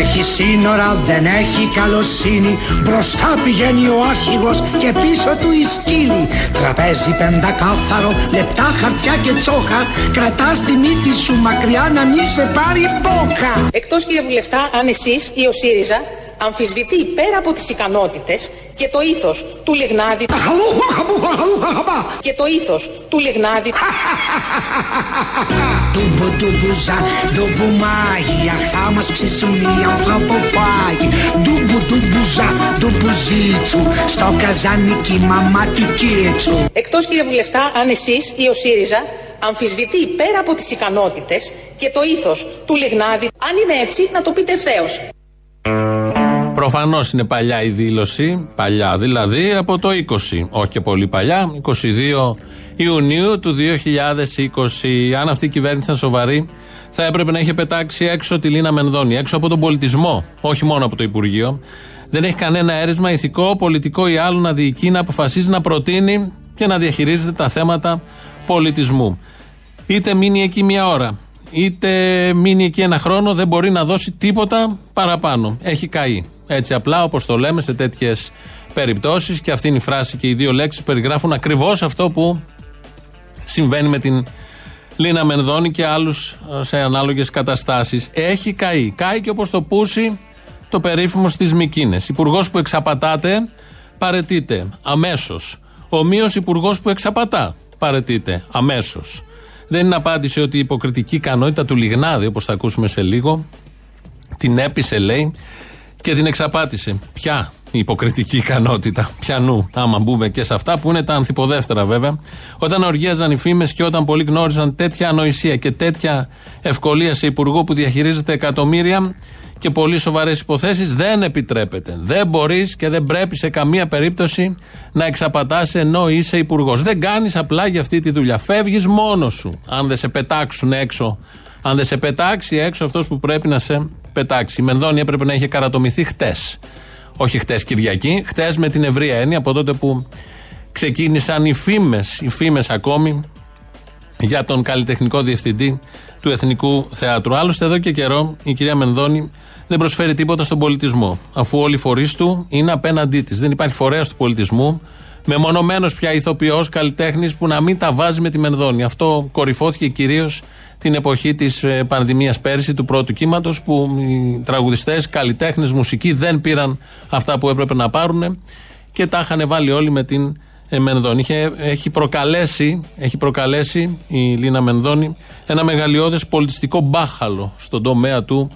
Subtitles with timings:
[0.00, 2.58] Δεν έχει σύνορα, δεν έχει καλοσύνη.
[2.84, 6.28] Μπροστά πηγαίνει ο άρχηγος και πίσω του η σκύλη.
[6.52, 9.80] Τραπέζι πεντακάθαρο, λεπτά χαρτιά και τσόχα.
[10.12, 15.22] Κρατάς τη μύτη σου μακριά να μη σε πάρει μπόκα Εκτός κύριε Βουλευτά, αν εσείς
[15.34, 15.98] ή ο ΣΥΡΙΖΑ
[16.40, 20.24] αμφισβητεί πέρα από τις ικανότητες και το ήθος του Λιγνάδη
[22.20, 23.72] και το ήθος του Λιγνάδη
[25.92, 26.98] Ντουμπου ντουμπουζά,
[27.34, 31.08] ντουμπουμάγι Αχ θα μας ψήσουν οι ανθρωποφάγοι.
[31.42, 32.48] Ντουμπου ντουμπουζά,
[32.78, 36.56] ντουμπουζίτσου Στο καζάνικι μαμά του κίτσου.
[36.72, 39.04] Εκτός κύριε Βουλευτά, αν εσείς ή ο ΣΥΡΙΖΑ
[39.38, 44.30] αμφισβητεί πέρα από τις ικανότητες και το ήθος του Λιγνάδη αν είναι έτσι να το
[44.30, 45.00] πείτε ευθέως
[46.60, 48.48] Προφανώς είναι παλιά η δήλωση.
[48.54, 50.46] Παλιά δηλαδή από το 20.
[50.50, 51.50] Όχι και πολύ παλιά.
[51.62, 52.34] 22
[52.76, 55.12] Ιουνίου του 2020.
[55.20, 56.48] Αν αυτή η κυβέρνηση ήταν σοβαρή,
[56.90, 59.16] θα έπρεπε να είχε πετάξει έξω τη Λίνα Μενδώνη.
[59.16, 60.24] Έξω από τον πολιτισμό.
[60.40, 61.60] Όχι μόνο από το Υπουργείο.
[62.10, 66.66] Δεν έχει κανένα αίρεσμα ηθικό, πολιτικό ή άλλο να διοικεί, να αποφασίζει, να προτείνει και
[66.66, 68.02] να διαχειρίζεται τα θέματα
[68.46, 69.18] πολιτισμού.
[69.86, 71.18] Είτε μείνει εκεί μία ώρα,
[71.50, 71.88] είτε
[72.34, 75.58] μείνει εκεί ένα χρόνο, δεν μπορεί να δώσει τίποτα παραπάνω.
[75.62, 76.24] Έχει καεί.
[76.52, 78.32] Έτσι απλά όπως το λέμε σε τέτοιες
[78.74, 82.40] περιπτώσεις και αυτή είναι η φράση και οι δύο λέξεις περιγράφουν ακριβώς αυτό που
[83.44, 84.26] συμβαίνει με την
[84.96, 88.10] Λίνα Μενδώνη και άλλους σε ανάλογες καταστάσεις.
[88.12, 88.90] Έχει καεί.
[88.90, 90.18] Καεί και όπως το πούσει
[90.68, 92.08] το περίφημο στις Μικίνες.
[92.08, 93.48] Υπουργός που εξαπατάτε,
[93.98, 95.56] παρετείται αμέσως.
[95.88, 99.22] Ομοίω υπουργός που εξαπατά, παρετείται αμέσως.
[99.68, 103.44] Δεν είναι απάντηση ότι η υποκριτική ικανότητα του Λιγνάδη, όπως θα ακούσουμε σε λίγο,
[104.36, 105.32] την έπεισε λέει
[106.00, 106.98] και την εξαπάτησε.
[107.12, 112.18] Ποια η υποκριτική ικανότητα, πιανού, άμα μπούμε και σε αυτά που είναι τα ανθυποδεύτερα βέβαια.
[112.58, 116.28] Όταν οργίαζαν οι φήμες και όταν πολλοί γνώριζαν τέτοια ανοησία και τέτοια
[116.60, 119.14] ευκολία σε υπουργό που διαχειρίζεται εκατομμύρια
[119.58, 121.98] και πολύ σοβαρές υποθέσεις, δεν επιτρέπεται.
[122.02, 124.54] Δεν μπορείς και δεν πρέπει σε καμία περίπτωση
[124.92, 126.82] να εξαπατάς ενώ είσαι υπουργός.
[126.82, 128.38] Δεν κάνεις απλά για αυτή τη δουλειά.
[128.38, 129.60] Φεύγεις μόνος σου.
[129.66, 131.18] Αν δεν σε πετάξουν έξω,
[131.62, 134.60] αν δεν σε πετάξει έξω αυτός που πρέπει να σε πετάξει.
[134.60, 136.58] Η Μενδώνη έπρεπε να είχε καρατομηθεί χτες.
[137.16, 140.06] Όχι χτες Κυριακή, χτες με την ευρία έννοια από τότε που
[140.72, 143.20] ξεκίνησαν οι φήμες, οι φήμες ακόμη
[144.18, 145.80] για τον καλλιτεχνικό διευθυντή
[146.20, 147.36] του Εθνικού Θεάτρου.
[147.36, 149.30] Άλλωστε, εδώ και καιρό η κυρία Μενδώνη
[149.66, 151.18] δεν προσφέρει τίποτα στον πολιτισμό.
[151.32, 153.40] Αφού όλοι οι φορείς του είναι απέναντί της.
[153.40, 154.80] Δεν υπάρχει φορέας του πολιτισμού,
[155.24, 158.82] μεμονωμένος πια ηθοποιός, καλλιτέχνης που να μην τα βάζει με τη Μενδώνη.
[158.82, 160.42] Αυτό κορυφώθηκε κυρίως
[160.78, 166.40] την εποχή της ε, πανδημίας πέρσι, του πρώτου κύματος, που οι τραγουδιστές, καλλιτέχνες, μουσικοί δεν
[166.40, 168.42] πήραν αυτά που έπρεπε να πάρουν
[168.92, 170.36] και τα είχαν βάλει όλοι με την
[170.68, 171.24] ε, Μενδώνη.
[171.58, 175.16] έχει, προκαλέσει, έχει προκαλέσει η Λίνα Μενδώνη
[175.46, 178.50] ένα μεγαλειώδες πολιτιστικό μπάχαλο στον τομέα του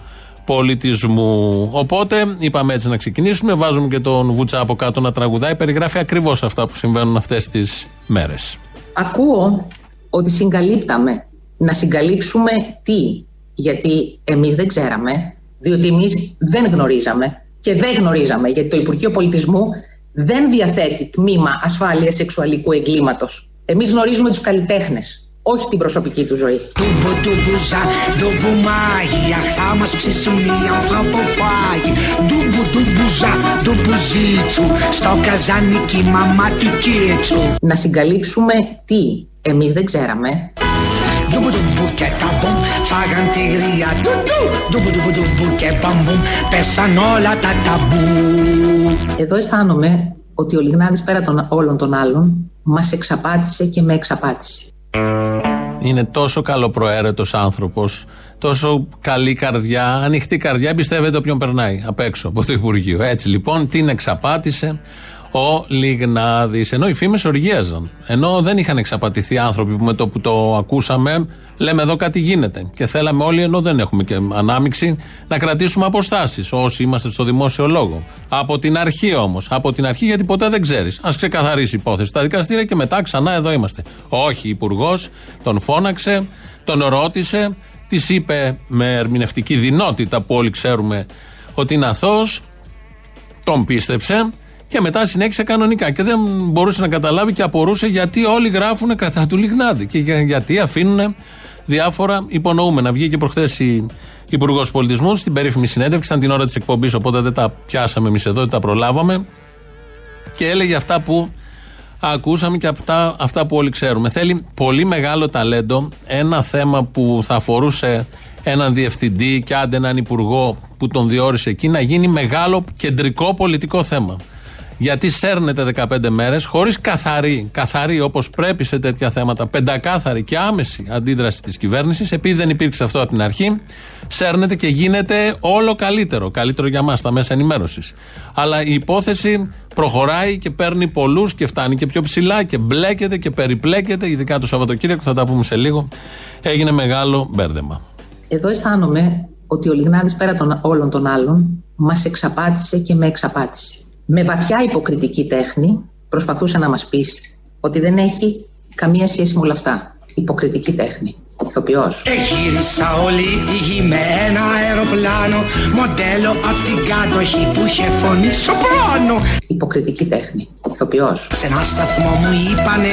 [0.44, 1.68] πολιτισμού.
[1.72, 3.54] Οπότε είπαμε έτσι να ξεκινήσουμε.
[3.54, 5.56] Βάζουμε και τον Βούτσα από κάτω να τραγουδάει.
[5.56, 8.58] Περιγράφει ακριβώς αυτά που συμβαίνουν αυτές τις μέρες.
[8.92, 9.66] Ακούω
[10.10, 12.50] ότι συγκαλύπταμε να συγκαλύψουμε
[12.82, 13.24] τι,
[13.54, 19.62] γιατί εμείς δεν ξέραμε, διότι εμείς δεν γνωρίζαμε και δεν γνωρίζαμε, γιατί το Υπουργείο Πολιτισμού
[20.12, 23.48] δεν διαθέτει τμήμα ασφάλειας σεξουαλικού εγκλήματος.
[23.64, 26.60] Εμείς γνωρίζουμε τους καλλιτέχνες, όχι την προσωπική του ζωή.
[37.60, 38.52] Να συγκαλύψουμε
[38.84, 40.28] τι εμείς δεν ξέραμε.
[41.96, 44.40] Και ταμπούμ φάγαν τη γρία ντουμπου
[44.70, 48.96] ντουμπου ντουμπου και μπαμπούμ πέσαν όλα τα ταμπού.
[49.18, 54.73] Εδώ αισθάνομαι ότι ο Λιγνάδης πέρα των όλων των άλλων μας εξαπάτησε και με εξαπάτησε.
[55.80, 58.04] Είναι τόσο καλοπροαίρετος άνθρωπος,
[58.38, 63.02] τόσο καλή καρδιά, ανοιχτή καρδιά, εμπιστεύεται όποιον περνάει απ' έξω από το Υπουργείο.
[63.02, 64.80] Έτσι λοιπόν την εξαπάτησε,
[65.34, 66.72] ο Λιγνάδης.
[66.72, 67.90] Ενώ οι φήμες οργίαζαν.
[68.06, 71.26] Ενώ δεν είχαν εξαπατηθεί άνθρωποι που με το που το ακούσαμε,
[71.58, 72.70] λέμε εδώ κάτι γίνεται.
[72.74, 74.96] Και θέλαμε όλοι, ενώ δεν έχουμε και ανάμειξη,
[75.28, 78.02] να κρατήσουμε αποστάσεις όσοι είμαστε στο δημόσιο λόγο.
[78.28, 79.46] Από την αρχή όμως.
[79.50, 81.00] Από την αρχή, γιατί ποτέ δεν ξέρεις.
[81.02, 83.82] Α ξεκαθαρίσει η υπόθεση στα δικαστήρια και μετά ξανά εδώ είμαστε.
[84.08, 85.08] Όχι, υπουργός
[85.42, 86.26] τον φώναξε,
[86.64, 87.56] τον ρώτησε,
[87.88, 91.06] της είπε με ερμηνευτική δυνότητα που όλοι ξέρουμε
[91.54, 92.40] ότι είναι αθώος,
[93.44, 94.32] τον πίστεψε
[94.66, 95.90] και μετά συνέχισε κανονικά.
[95.90, 96.18] Και δεν
[96.50, 99.86] μπορούσε να καταλάβει και απορούσε γιατί όλοι γράφουν κατά του Λιγνάδη.
[99.86, 101.14] Και γιατί αφήνουν
[101.64, 102.92] διάφορα υπονοούμενα.
[102.92, 103.86] Βγήκε προχθές η
[104.30, 108.26] Υπουργός Πολιτισμού στην περίφημη συνέντευξη, ήταν την ώρα της εκπομπής, οπότε δεν τα πιάσαμε εμείς
[108.26, 109.26] εδώ, δεν τα προλάβαμε.
[110.36, 111.28] Και έλεγε αυτά που
[112.00, 114.10] ακούσαμε και αυτά, αυτά που όλοι ξέρουμε.
[114.10, 115.88] Θέλει πολύ μεγάλο ταλέντο.
[116.06, 118.06] Ένα θέμα που θα αφορούσε
[118.42, 123.82] έναν διευθυντή και άντε έναν υπουργό που τον διόρισε εκεί να γίνει μεγάλο κεντρικό πολιτικό
[123.82, 124.16] θέμα.
[124.78, 130.86] Γιατί σέρνεται 15 μέρες χωρίς καθαρή, καθαρή όπως πρέπει σε τέτοια θέματα, πεντακάθαρη και άμεση
[130.90, 133.60] αντίδραση της κυβέρνησης, επειδή δεν υπήρξε αυτό από την αρχή,
[134.06, 136.30] σέρνεται και γίνεται όλο καλύτερο.
[136.30, 137.94] Καλύτερο για μας, τα μέσα ενημέρωσης.
[138.34, 143.30] Αλλά η υπόθεση προχωράει και παίρνει πολλούς και φτάνει και πιο ψηλά και μπλέκεται και
[143.30, 145.88] περιπλέκεται, ειδικά το Σαββατοκύριακο, θα τα πούμε σε λίγο.
[146.42, 147.80] Έγινε μεγάλο μπέρδεμα.
[148.28, 153.83] Εδώ αισθάνομαι ότι ο Λιγνάδης πέρα των όλων των άλλων μας εξαπάτησε και με εξαπάτησε
[154.06, 157.20] με βαθιά υποκριτική τέχνη προσπαθούσε να μας πεις
[157.60, 159.96] ότι δεν έχει καμία σχέση με όλα αυτά.
[160.14, 161.16] Υποκριτική τέχνη.
[161.46, 162.02] Ηθοποιός.
[162.14, 165.40] Εγύρισα όλη τη γη με ένα αεροπλάνο
[165.78, 169.16] Μοντέλο απ' την κάτοχη που είχε φωνή σοπράνο
[169.46, 170.48] Υποκριτική τέχνη.
[170.70, 171.28] Ηθοποιός.
[171.32, 172.92] Σε ένα σταθμό μου είπανε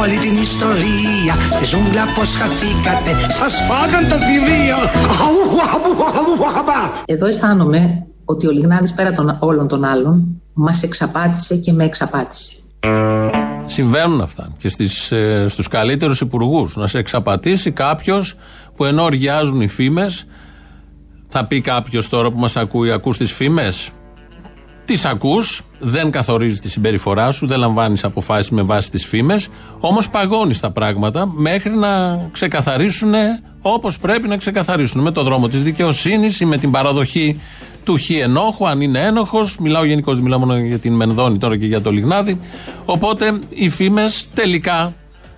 [0.00, 4.78] όλη την ιστορία Στη ζούγκλα πως χαθήκατε, σας φάγαν τα θηρία
[7.04, 12.52] Εδώ αισθάνομαι ότι ο Λιγνάδης πέρα των όλων των άλλων μας εξαπάτησε και με εξαπάτησε.
[13.64, 16.76] Συμβαίνουν αυτά και στις, ε, στους καλύτερους υπουργούς.
[16.76, 18.34] Να σε εξαπατήσει κάποιος
[18.76, 20.26] που ενώ οργιάζουν οι φήμες
[21.28, 23.90] θα πει κάποιος τώρα που μας ακούει ακούς τις φήμες;
[24.84, 29.48] Τις ακούς, δεν καθορίζεις τη συμπεριφορά σου, δεν λαμβάνεις αποφάσεις με βάση τις φήμες,
[29.80, 31.88] όμως παγώνεις τα πράγματα μέχρι να
[32.32, 33.12] ξεκαθαρίσουν
[33.62, 35.02] όπως πρέπει να ξεκαθαρίσουν.
[35.02, 37.40] Με το δρόμο της δικαιοσύνης ή με την παραδοχή
[37.88, 39.58] του χ ενόχου, αν είναι ένοχος.
[39.58, 42.40] Μιλάω γενικώς, μιλάω μόνο για την Μενδόνη τώρα και για το Λιγνάδι.
[42.84, 44.94] Οπότε οι φήμες τελικά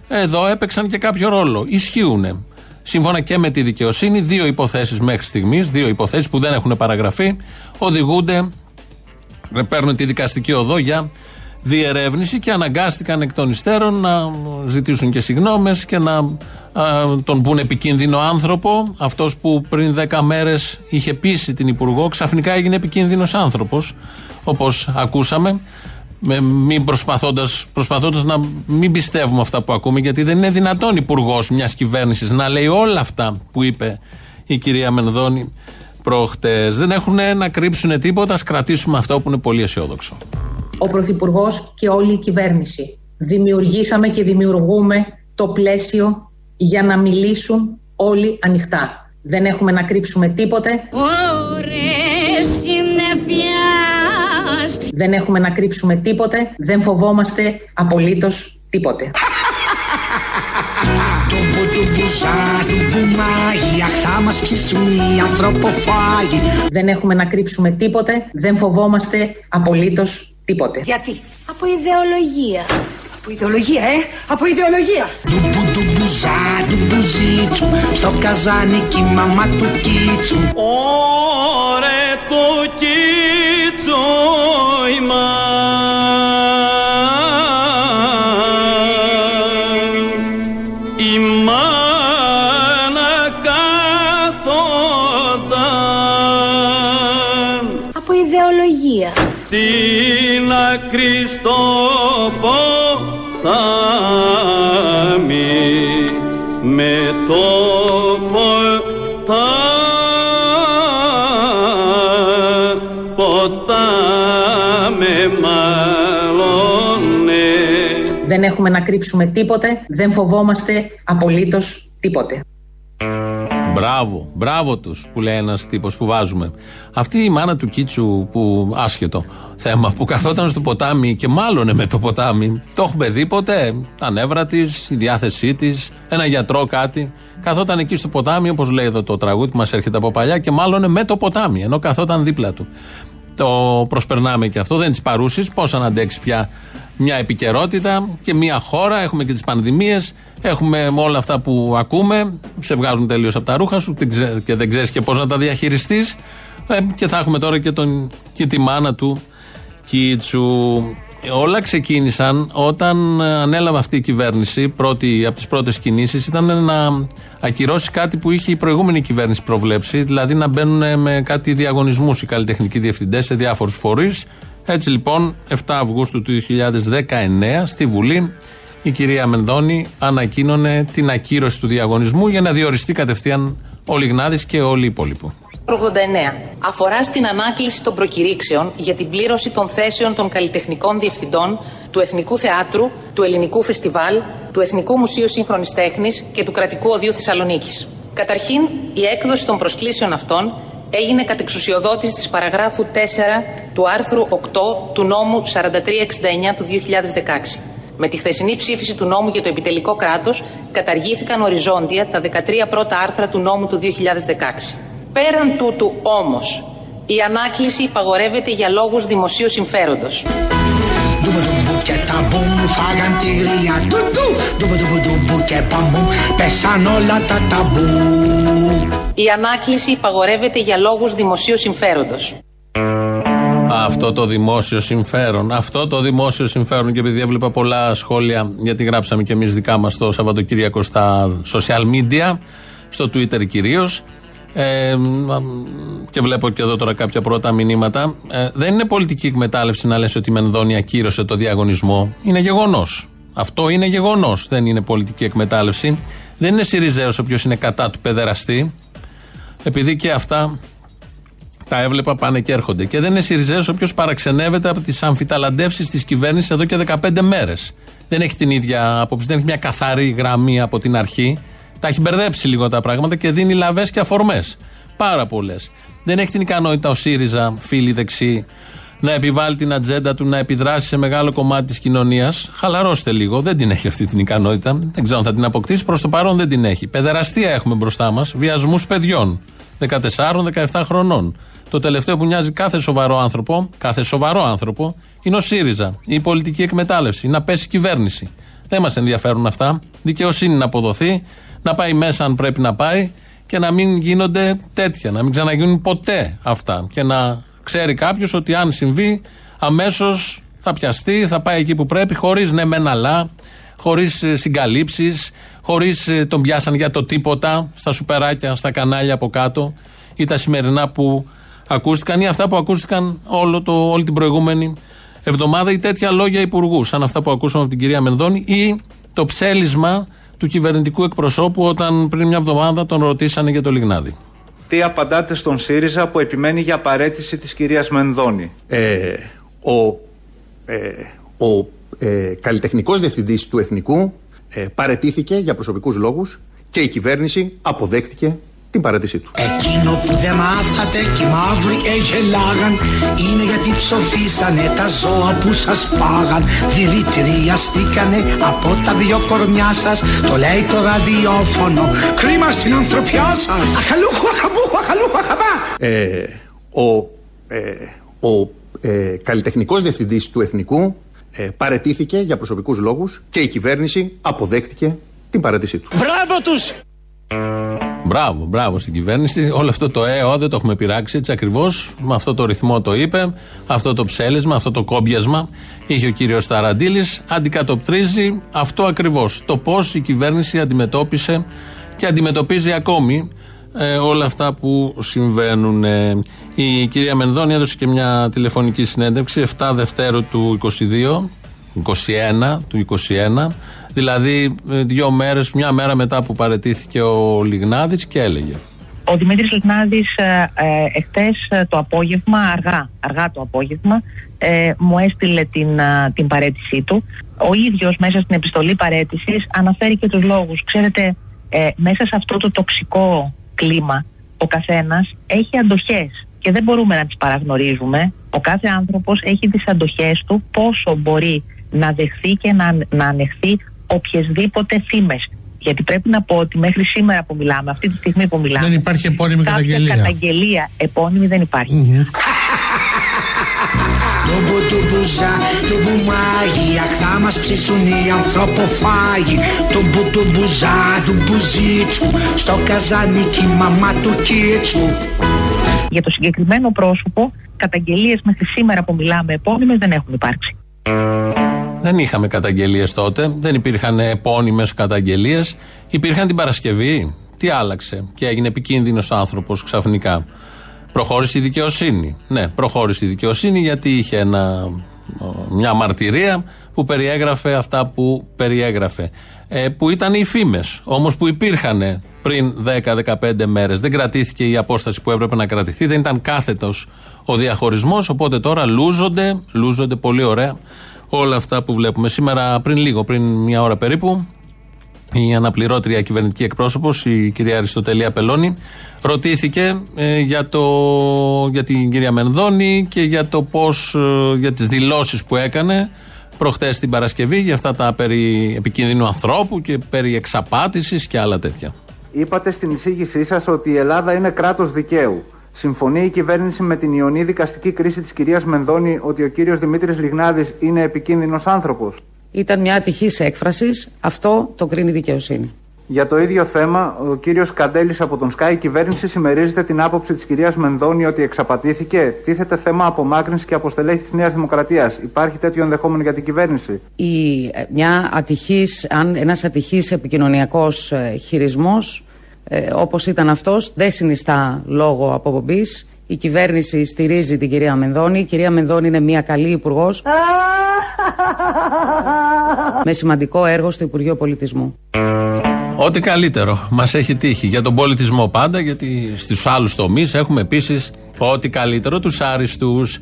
[0.09, 1.65] εδώ έπαιξαν και κάποιο ρόλο.
[1.69, 2.47] Ισχύουν.
[2.83, 7.37] Σύμφωνα και με τη δικαιοσύνη, δύο υποθέσεις μέχρι στιγμής, δύο υποθέσεις που δεν έχουν παραγραφεί,
[7.79, 8.49] οδηγούνται,
[9.69, 11.11] παίρνουν τη δικαστική οδό για
[11.63, 14.31] διερεύνηση και αναγκάστηκαν εκ των υστέρων να
[14.67, 16.29] ζητήσουν και συγγνώμε και να
[17.25, 18.95] τον πούν επικίνδυνο άνθρωπο.
[18.99, 23.95] Αυτός που πριν 10 μέρες είχε πείσει την Υπουργό, ξαφνικά έγινε επικίνδυνος άνθρωπος,
[24.45, 25.61] όπως ακούσαμε.
[26.23, 31.51] Με, μην προσπαθώντας, προσπαθώντας να μην πιστεύουμε αυτά που ακούμε γιατί δεν είναι δυνατόν υπουργός
[31.51, 34.01] μιας κυβέρνησης να λέει όλα αυτά που είπε
[34.47, 35.53] η κυρία Μενδώνη
[36.03, 40.17] προχτές δεν έχουν να κρύψουν τίποτα, ας κρατήσουμε αυτό που είναι πολύ αισιόδοξο
[40.83, 42.99] ο Πρωθυπουργός και όλη η κυβέρνηση.
[43.19, 49.13] Δημιουργήσαμε και δημιουργούμε το πλαίσιο για να μιλήσουν όλοι ανοιχτά.
[49.23, 50.71] Δεν έχουμε να κρύψουμε τίποτε.
[54.93, 56.55] Δεν έχουμε να κρύψουμε τίποτε.
[56.59, 59.11] Δεν φοβόμαστε απολύτως τίποτε.
[66.71, 68.13] Δεν έχουμε να κρύψουμε τίποτε.
[68.33, 70.81] Δεν φοβόμαστε απολύτως Τίποτε.
[70.85, 72.65] Γιατί; Από ιδεολογία.
[73.17, 73.99] Από ιδεολογία, ε!
[74.27, 75.07] Από ιδεολογία!
[75.31, 82.45] Ντουμπου ντουμπουζά, ντουμπουζίτσου Στο καζάνικι μαμά του κίτσου Ωρε το
[82.81, 84.03] κίτσο
[84.89, 85.80] η Η
[118.41, 122.41] Δεν έχουμε να κρύψουμε τίποτε, δεν φοβόμαστε απολύτως τίποτε.
[123.75, 126.51] Μπράβο, μπράβο τους που λέει ένας τύπος που βάζουμε.
[126.95, 129.25] Αυτή η μάνα του Κίτσου που άσχετο
[129.57, 132.63] θέμα που καθόταν στο ποτάμι και μάλλον με το ποτάμι.
[132.75, 137.13] Το έχουμε δει ποτέ; Τα νεύρα της, η διάθεσή της, ένα γιατρό κάτι.
[137.41, 140.51] Καθόταν εκεί στο ποτάμι, όπως λέει εδώ το τραγούδι που μας έρχεται από παλιά, και
[140.51, 142.67] μάλλον με το ποτάμι, ενώ καθόταν δίπλα του.
[143.41, 145.45] Το προσπερνάμε και αυτό, δεν τις παρούσει.
[145.55, 146.51] Πώς να αντέξει πια
[146.97, 149.01] μια επικαιρότητα και μια χώρα.
[149.01, 150.15] Έχουμε και τις πανδημίες.
[150.41, 152.35] Έχουμε όλα αυτά που ακούμε.
[152.59, 153.95] Σε βγάζουν τελείως από τα ρούχα σου
[154.45, 156.17] και δεν ξέρεις και πώς να τα διαχειριστείς.
[156.69, 159.21] Ε, και θα έχουμε τώρα και, τον, και τη μάνα του
[159.85, 160.83] Κίτσου.
[161.29, 164.69] Όλα ξεκίνησαν όταν ανέλαβε αυτή η κυβέρνηση.
[164.69, 167.07] Πρώτη, από τις πρώτες κινήσεις ήταν να
[167.41, 172.27] ακυρώσει κάτι που είχε η προηγούμενη κυβέρνηση προβλέψει, δηλαδή να μπαίνουν με κάτι διαγωνισμούς οι
[172.27, 174.25] καλλιτεχνικοί διευθυντές σε διάφορους φορείς.
[174.65, 178.33] Έτσι λοιπόν, 7 Αυγούστου του 2019 στη Βουλή
[178.83, 184.61] η κυρία Μενδώνη ανακοίνωνε την ακύρωση του διαγωνισμού για να διοριστεί κατευθείαν ο Λιγνάδης και
[184.61, 185.33] όλοι οι υπόλοιποι.
[185.73, 191.59] 89 αφορά στην ανάκληση των προκηρύξεων για την πλήρωση των θέσεων των καλλιτεχνικών διευθυντών
[191.91, 194.21] του Εθνικού Θεάτρου, του Ελληνικού Φεστιβάλ,
[194.53, 197.89] του Εθνικού Μουσείου Σύγχρονης Τέχνης και του Κρατικού Οδείου Θεσσαλονίκης.
[198.15, 200.55] Καταρχήν, η έκδοση των προσκλήσεων αυτών
[200.91, 203.43] έγινε κατεξουσιοδότηση της παραγράφου 4
[203.75, 204.37] του άρθρου 8
[204.93, 207.61] του νόμου 4369 του 2016.
[207.97, 212.29] Με τη χθεσινή ψήφιση του νόμου για το επιτελικό κράτος καταργήθηκαν οριζόντια τα 13
[212.71, 214.90] πρώτα άρθρα του νόμου του 2016.
[215.13, 216.65] Πέραν τούτου όμως,
[217.07, 220.25] η ανάκληση υπαγορεύεται για λόγους δημοσίου συμφέροντος.
[229.15, 232.35] Η ανάκληση υπαγορεύεται για λόγους δημοσίου συμφέροντος.
[233.71, 235.53] Αυτό το δημόσιο συμφέρον.
[235.53, 236.93] Αυτό το δημόσιο συμφέρον.
[236.93, 241.83] Και επειδή έβλεπα πολλά σχόλια, γιατί γράψαμε και εμείς δικά μας το Σαββατοκύριακο στα social
[241.95, 242.39] media,
[242.89, 244.03] στο Twitter κυρίως.
[244.53, 244.97] Ε,
[246.11, 248.15] και βλέπω και εδώ τώρα κάποια πρώτα μηνύματα.
[248.31, 252.15] Ε, δεν είναι πολιτική εκμετάλλευση να λες ότι η Μενδώνη ακύρωσε το διαγωνισμό.
[252.23, 253.09] Είναι γεγονός.
[253.33, 254.49] Αυτό είναι γεγονός.
[254.49, 255.99] Δεν είναι πολιτική εκμετάλλευση.
[256.39, 258.73] Δεν είναι Σιριζέος όποιο είναι κατά του παιδεραστή.
[259.63, 260.59] Επειδή και αυτά
[261.69, 262.85] τα έβλεπα πάνε και έρχονται.
[262.85, 267.73] Και δεν είναι Σιριζέος όποιο παραξενεύεται από τις αμφιταλαντεύσεις της κυβέρνησης εδώ και 15 μέρες.
[268.09, 271.39] Δεν έχει την ίδια άποψη, δεν έχει μια καθαρή γραμμή από την αρχή.
[271.81, 274.57] Τα έχει μπερδέψει λίγο τα πράγματα και δίνει λαβές και αφορμές.
[274.97, 275.71] Πάρα πολλές.
[276.05, 278.45] Δεν έχει την ικανότητα ο ΣΥΡΙΖΑ, φίλοι δεξί,
[279.01, 282.51] να επιβάλλει την ατζέντα του, να επιδράσει σε μεγάλο κομμάτι της κοινωνίας.
[282.53, 283.41] Χαλαρώστε λίγο.
[283.41, 284.79] Δεν την έχει αυτή την ικανότητα.
[284.93, 285.85] Δεν ξέρω αν θα την αποκτήσει.
[285.85, 286.87] Προς το παρόν δεν την έχει.
[286.87, 288.35] Παιδεραστία έχουμε μπροστά μας.
[288.37, 289.41] Βιασμούς παιδιών.
[289.79, 291.37] 14-17 χρονών.
[291.71, 295.99] Το τελευταίο που νοιάζει κάθε σοβαρό άνθρωπο, κάθε σοβαρό άνθρωπο, είναι ο ΣΥΡΙΖΑ.
[296.07, 297.29] Η πολιτική εκμετάλλευση.
[297.29, 298.31] Να πέσει η κυβέρνηση.
[298.69, 299.81] Δεν μας ενδιαφέρουν αυτά.
[300.03, 301.23] Δικαιοσύνη να αποδοθεί,
[301.63, 303.11] να πάει μέσα αν πρέπει να πάει
[303.47, 305.11] και να μην γίνονται τέτοια.
[305.11, 306.87] Να μην ξαναγίνουν ποτέ αυτά.
[306.93, 309.23] Και να ξέρει κάποιος ότι αν συμβεί,
[309.59, 313.31] αμέσως θα πιαστεί, θα πάει εκεί που πρέπει, χωρίς ναι, μεν αλλά,
[313.77, 315.31] χωρίς ε, συγκαλύψεις,
[315.63, 319.75] χωρίς ε, τον πιάσαν για το τίποτα στα σουπεράκια, στα κανάλια από κάτω
[320.17, 321.27] ή τα σημερινά που
[321.67, 324.75] ακούστηκαν ή αυτά που ακούστηκαν όλο το, όλη την προηγούμενη
[325.25, 328.81] εβδομάδα ή τέτοια λόγια υπουργούς, σαν αυτά που ακούσαμε από την κυρία Μενδώνη ή
[329.13, 330.07] το ψέλισμα
[330.41, 334.17] του κυβερνητικού εκπροσώπου όταν πριν μια εβδομάδα τον ρωτήσανε για το Λιγνάδι.
[334.69, 339.15] Τι απαντάτε στον ΣΥΡΙΖΑ που επιμένει για παρέτηση της κυρίας Μενδώνη; Ε,
[339.63, 339.99] ο
[340.65, 340.77] ε,
[341.37, 341.67] ο
[341.99, 344.13] ε, καλλιτεχνικός διευθυντής του Εθνικού
[344.49, 348.39] ε, παρετήθηκε για προσωπικούς λόγους και η κυβέρνηση αποδέχτηκε
[348.71, 349.31] την παρέτησή του.
[349.37, 352.73] Εκείνο που δεν μάθατε και οι μαύροι έγελάγαν
[353.27, 356.43] Είναι γιατί ψοφήσανε τα ζώα που σας φάγαν
[356.77, 358.19] Δηλητηριαστήκανε
[358.51, 361.85] από τα δυο κορμιά σας Το λέει το ραδιόφωνο
[362.21, 366.25] Κρίμα στην ανθρωπιά σας Αχαλούχου αχαμπούχου αχαλούχου αχαμπά Ε,
[366.85, 366.87] ο
[367.49, 367.59] ε,
[368.21, 368.51] ο
[368.81, 370.97] ε, καλλιτεχνικός διευθυντής του Εθνικού
[371.33, 374.99] ε, παρετήθηκε για προσωπικούς λόγους και η κυβέρνηση αποδέχτηκε
[375.31, 375.89] την παρέτησή του.
[375.97, 376.73] Μπράβο τους!
[378.11, 379.51] Μπράβο, μπράβο στην κυβέρνηση.
[379.51, 381.95] Όλο αυτό το ΕΟ δεν το έχουμε πειράξει έτσι ακριβώς.
[382.01, 383.35] Με αυτό το ρυθμό το είπε.
[383.67, 385.49] Αυτό το ψέλισμα, αυτό το κόμπιασμα
[385.87, 387.05] είχε ο κύριος Ταραντήλη.
[387.29, 389.43] Αντικατοπτρίζει αυτό ακριβώς.
[389.47, 391.45] Το πώς η κυβέρνηση αντιμετώπισε
[391.97, 393.31] και αντιμετωπίζει ακόμη
[393.75, 395.85] ε, όλα αυτά που συμβαίνουν.
[395.85, 396.21] Ε,
[396.55, 400.69] η κυρία Μενδώνη έδωσε και μια τηλεφωνική συνέντευξη 7 Δευτέρου του 22,
[402.55, 403.47] 21 του 21,
[403.95, 408.57] δηλαδή ε, δύο μέρες, μια μέρα μετά που παρετήθηκε ο Λιγνάδης και έλεγε.
[409.05, 414.03] Ο Δημήτρης Λιγνάδης ε, ε, εχθές ε, το απόγευμα, αργά, αργά το απόγευμα,
[414.39, 417.05] ε, μου έστειλε την, ε, την παρέτησή του.
[417.37, 420.65] Ο ίδιος μέσα στην επιστολή παρέτησης αναφέρει και τους λόγους.
[420.65, 421.17] Ξέρετε,
[421.49, 424.05] ε, μέσα σε αυτό το τοξικό κλίμα
[424.37, 428.13] ο καθένας έχει αντοχές και δεν μπορούμε να τις παραγνωρίζουμε.
[428.31, 433.57] Ο κάθε άνθρωπος έχει τις αντοχές του πόσο μπορεί να δεχθεί και να, να ανεχθεί
[433.95, 435.29] οποιασδήποτε φήμες.
[435.59, 438.79] Γιατί πρέπει να πω ότι μέχρι σήμερα που μιλάμε, αυτή τη στιγμή που μιλάμε, Δεν
[438.79, 439.95] υπάρχει επώνυμη κάποια καταγγελία.
[439.97, 442.07] καταγγελία επώνυμη δεν υπάρχει.
[444.27, 445.33] Τούμπου τούμπου ζα,
[445.69, 449.39] τούμπου μάγι Αχ θα μας ψήσουν οι ανθρωποφάγοι
[449.73, 452.05] Τούμπου τούμπου ζα, τούμπου ζίτσου
[452.37, 454.85] Στο καζανίκι μαμά του κίτσου
[455.91, 460.57] Για το συγκεκριμένο πρόσωπο, καταγγελίες μέχρι σήμερα που μιλάμε επώνυμες δεν έχουν υπάρξει.
[461.83, 465.57] Δεν είχαμε καταγγελίες τότε, δεν υπήρχαν επώνυμες καταγγελίες.
[465.91, 467.15] Υπήρχαν την Παρασκευή.
[467.37, 470.25] Τι άλλαξε και έγινε επικίνδυνος άνθρωπος ξαφνικά.
[470.93, 472.17] Προχώρησε η δικαιοσύνη.
[472.29, 474.71] Ναι, προχώρησε η δικαιοσύνη γιατί είχε ένα,
[475.51, 476.45] μια μαρτυρία
[476.75, 479.11] που περιέγραφε αυτά που περιέγραφε.
[479.49, 483.81] Ε, που ήταν οι φήμες, όμως που υπήρχαν πριν 10-15 μέρες.
[483.81, 486.87] Δεν κρατήθηκε η απόσταση που έπρεπε να κρατηθεί, δεν ήταν κάθετος
[487.25, 488.09] ο διαχωρισμός.
[488.09, 490.57] Οπότε τώρα λούζονται, λούζονται πολύ ωραία
[491.11, 492.09] όλα αυτά που βλέπουμε.
[492.09, 494.27] Σήμερα, πριν λίγο, πριν μια ώρα περίπου,
[495.13, 498.57] η αναπληρώτρια κυβερνητική εκπρόσωπος, η κυρία Αριστοτελία Πελώνη,
[499.03, 500.61] ρωτήθηκε ε, για, το,
[501.51, 505.91] για την κυρία Μενδώνη και για το πώς, ε, για τις δηλώσεις που έκανε
[506.39, 511.75] προχτές την Παρασκευή για αυτά τα περί επικίνδυνου ανθρώπου και περί εξαπάτησης και άλλα τέτοια.
[512.13, 515.25] Είπατε στην εισήγησή σας ότι η Ελλάδα είναι κράτος δικαίου.
[515.53, 519.99] Συμφωνεί η κυβέρνηση με την ιονή δικαστική κρίση της κυρίας Μενδώνη ότι ο κύριος Δημήτρης
[519.99, 521.97] Λιγνάδης είναι επικίνδυνος άνθρωπος.
[522.31, 523.89] Ήταν μια ατυχής έκφρασης.
[524.01, 525.55] Αυτό το κρίνει η δικαιοσύνη.
[525.87, 530.15] Για το ίδιο θέμα, ο κύριος Καντέλης από τον ΣΚΑΙ, η κυβέρνηση συμμερίζεται την άποψη
[530.15, 532.15] της κυρίας Μενδώνη ότι εξαπατήθηκε.
[532.25, 534.97] Τίθεται θέμα απομάκρυνσης και αποστελέχη της Νέας Δημοκρατίας.
[535.03, 541.17] Υπάρχει τέτοιο ενδεχόμενο για την κυβέρνηση; Η, ε, μια ατυχής, αν ένας ατυχής επικοινωνιακός ε,
[541.17, 542.05] χειρισμός
[542.45, 545.89] ε, όπως ήταν αυτός δεν συνιστά λόγο αποπομπής.
[546.07, 548.19] Η κυβέρνηση στηρίζει την κυρία Μενδώνη.
[548.19, 550.03] Η κυρία Μενδώνη είναι μια καλή υπουργός.
[552.85, 554.79] με σημαντικό έργο στο Υπουργείο Πολιτισμού.
[555.77, 560.91] Ό,τι καλύτερο μας έχει τύχει για τον πολιτισμό πάντα, γιατί στους άλλους τομείς έχουμε επίσης
[561.19, 562.99] ό,τι καλύτερο, τους άριστους.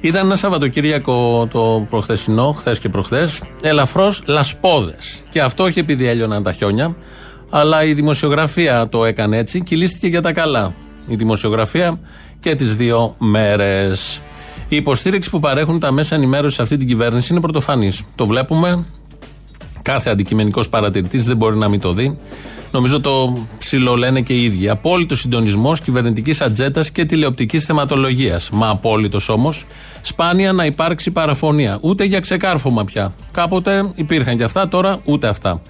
[0.00, 5.22] Ήταν ένα Σαββατοκύριακο το προχθεσινό, χθες και προχθές, ελαφρώς λασπόδες.
[5.30, 6.96] Και αυτό όχι επειδή έλειωναν τα χιόνια,
[7.50, 10.74] αλλά η δημοσιογραφία το έκανε έτσι και λύστηκε για τα καλά.
[11.06, 12.00] Η δημοσιογραφία
[12.40, 14.20] και τις δύο μέρες.
[14.68, 18.02] Η υποστήριξη που παρέχουν τα μέσα ενημέρωσης σε αυτή την κυβέρνηση είναι πρωτοφανής.
[18.14, 18.86] Το βλέπουμε.
[19.82, 22.18] Κάθε αντικειμενικός παρατηρητής δεν μπορεί να μην το δει.
[22.72, 24.68] Νομίζω το ψιλολένε και οι ίδιοι.
[24.68, 28.50] Απόλυτο συντονισμός κυβερνητικής ατζέτα και τηλεοπτικής θεματολογίας.
[28.50, 29.64] Μα απόλυτος όμως,
[30.00, 31.78] σπάνια να υπάρξει παραφωνία.
[31.80, 33.14] Ούτε για ξεκάρφωμα πια.
[33.30, 35.62] Κάποτε υπήρχαν και αυτά, τώρα ούτε αυτά.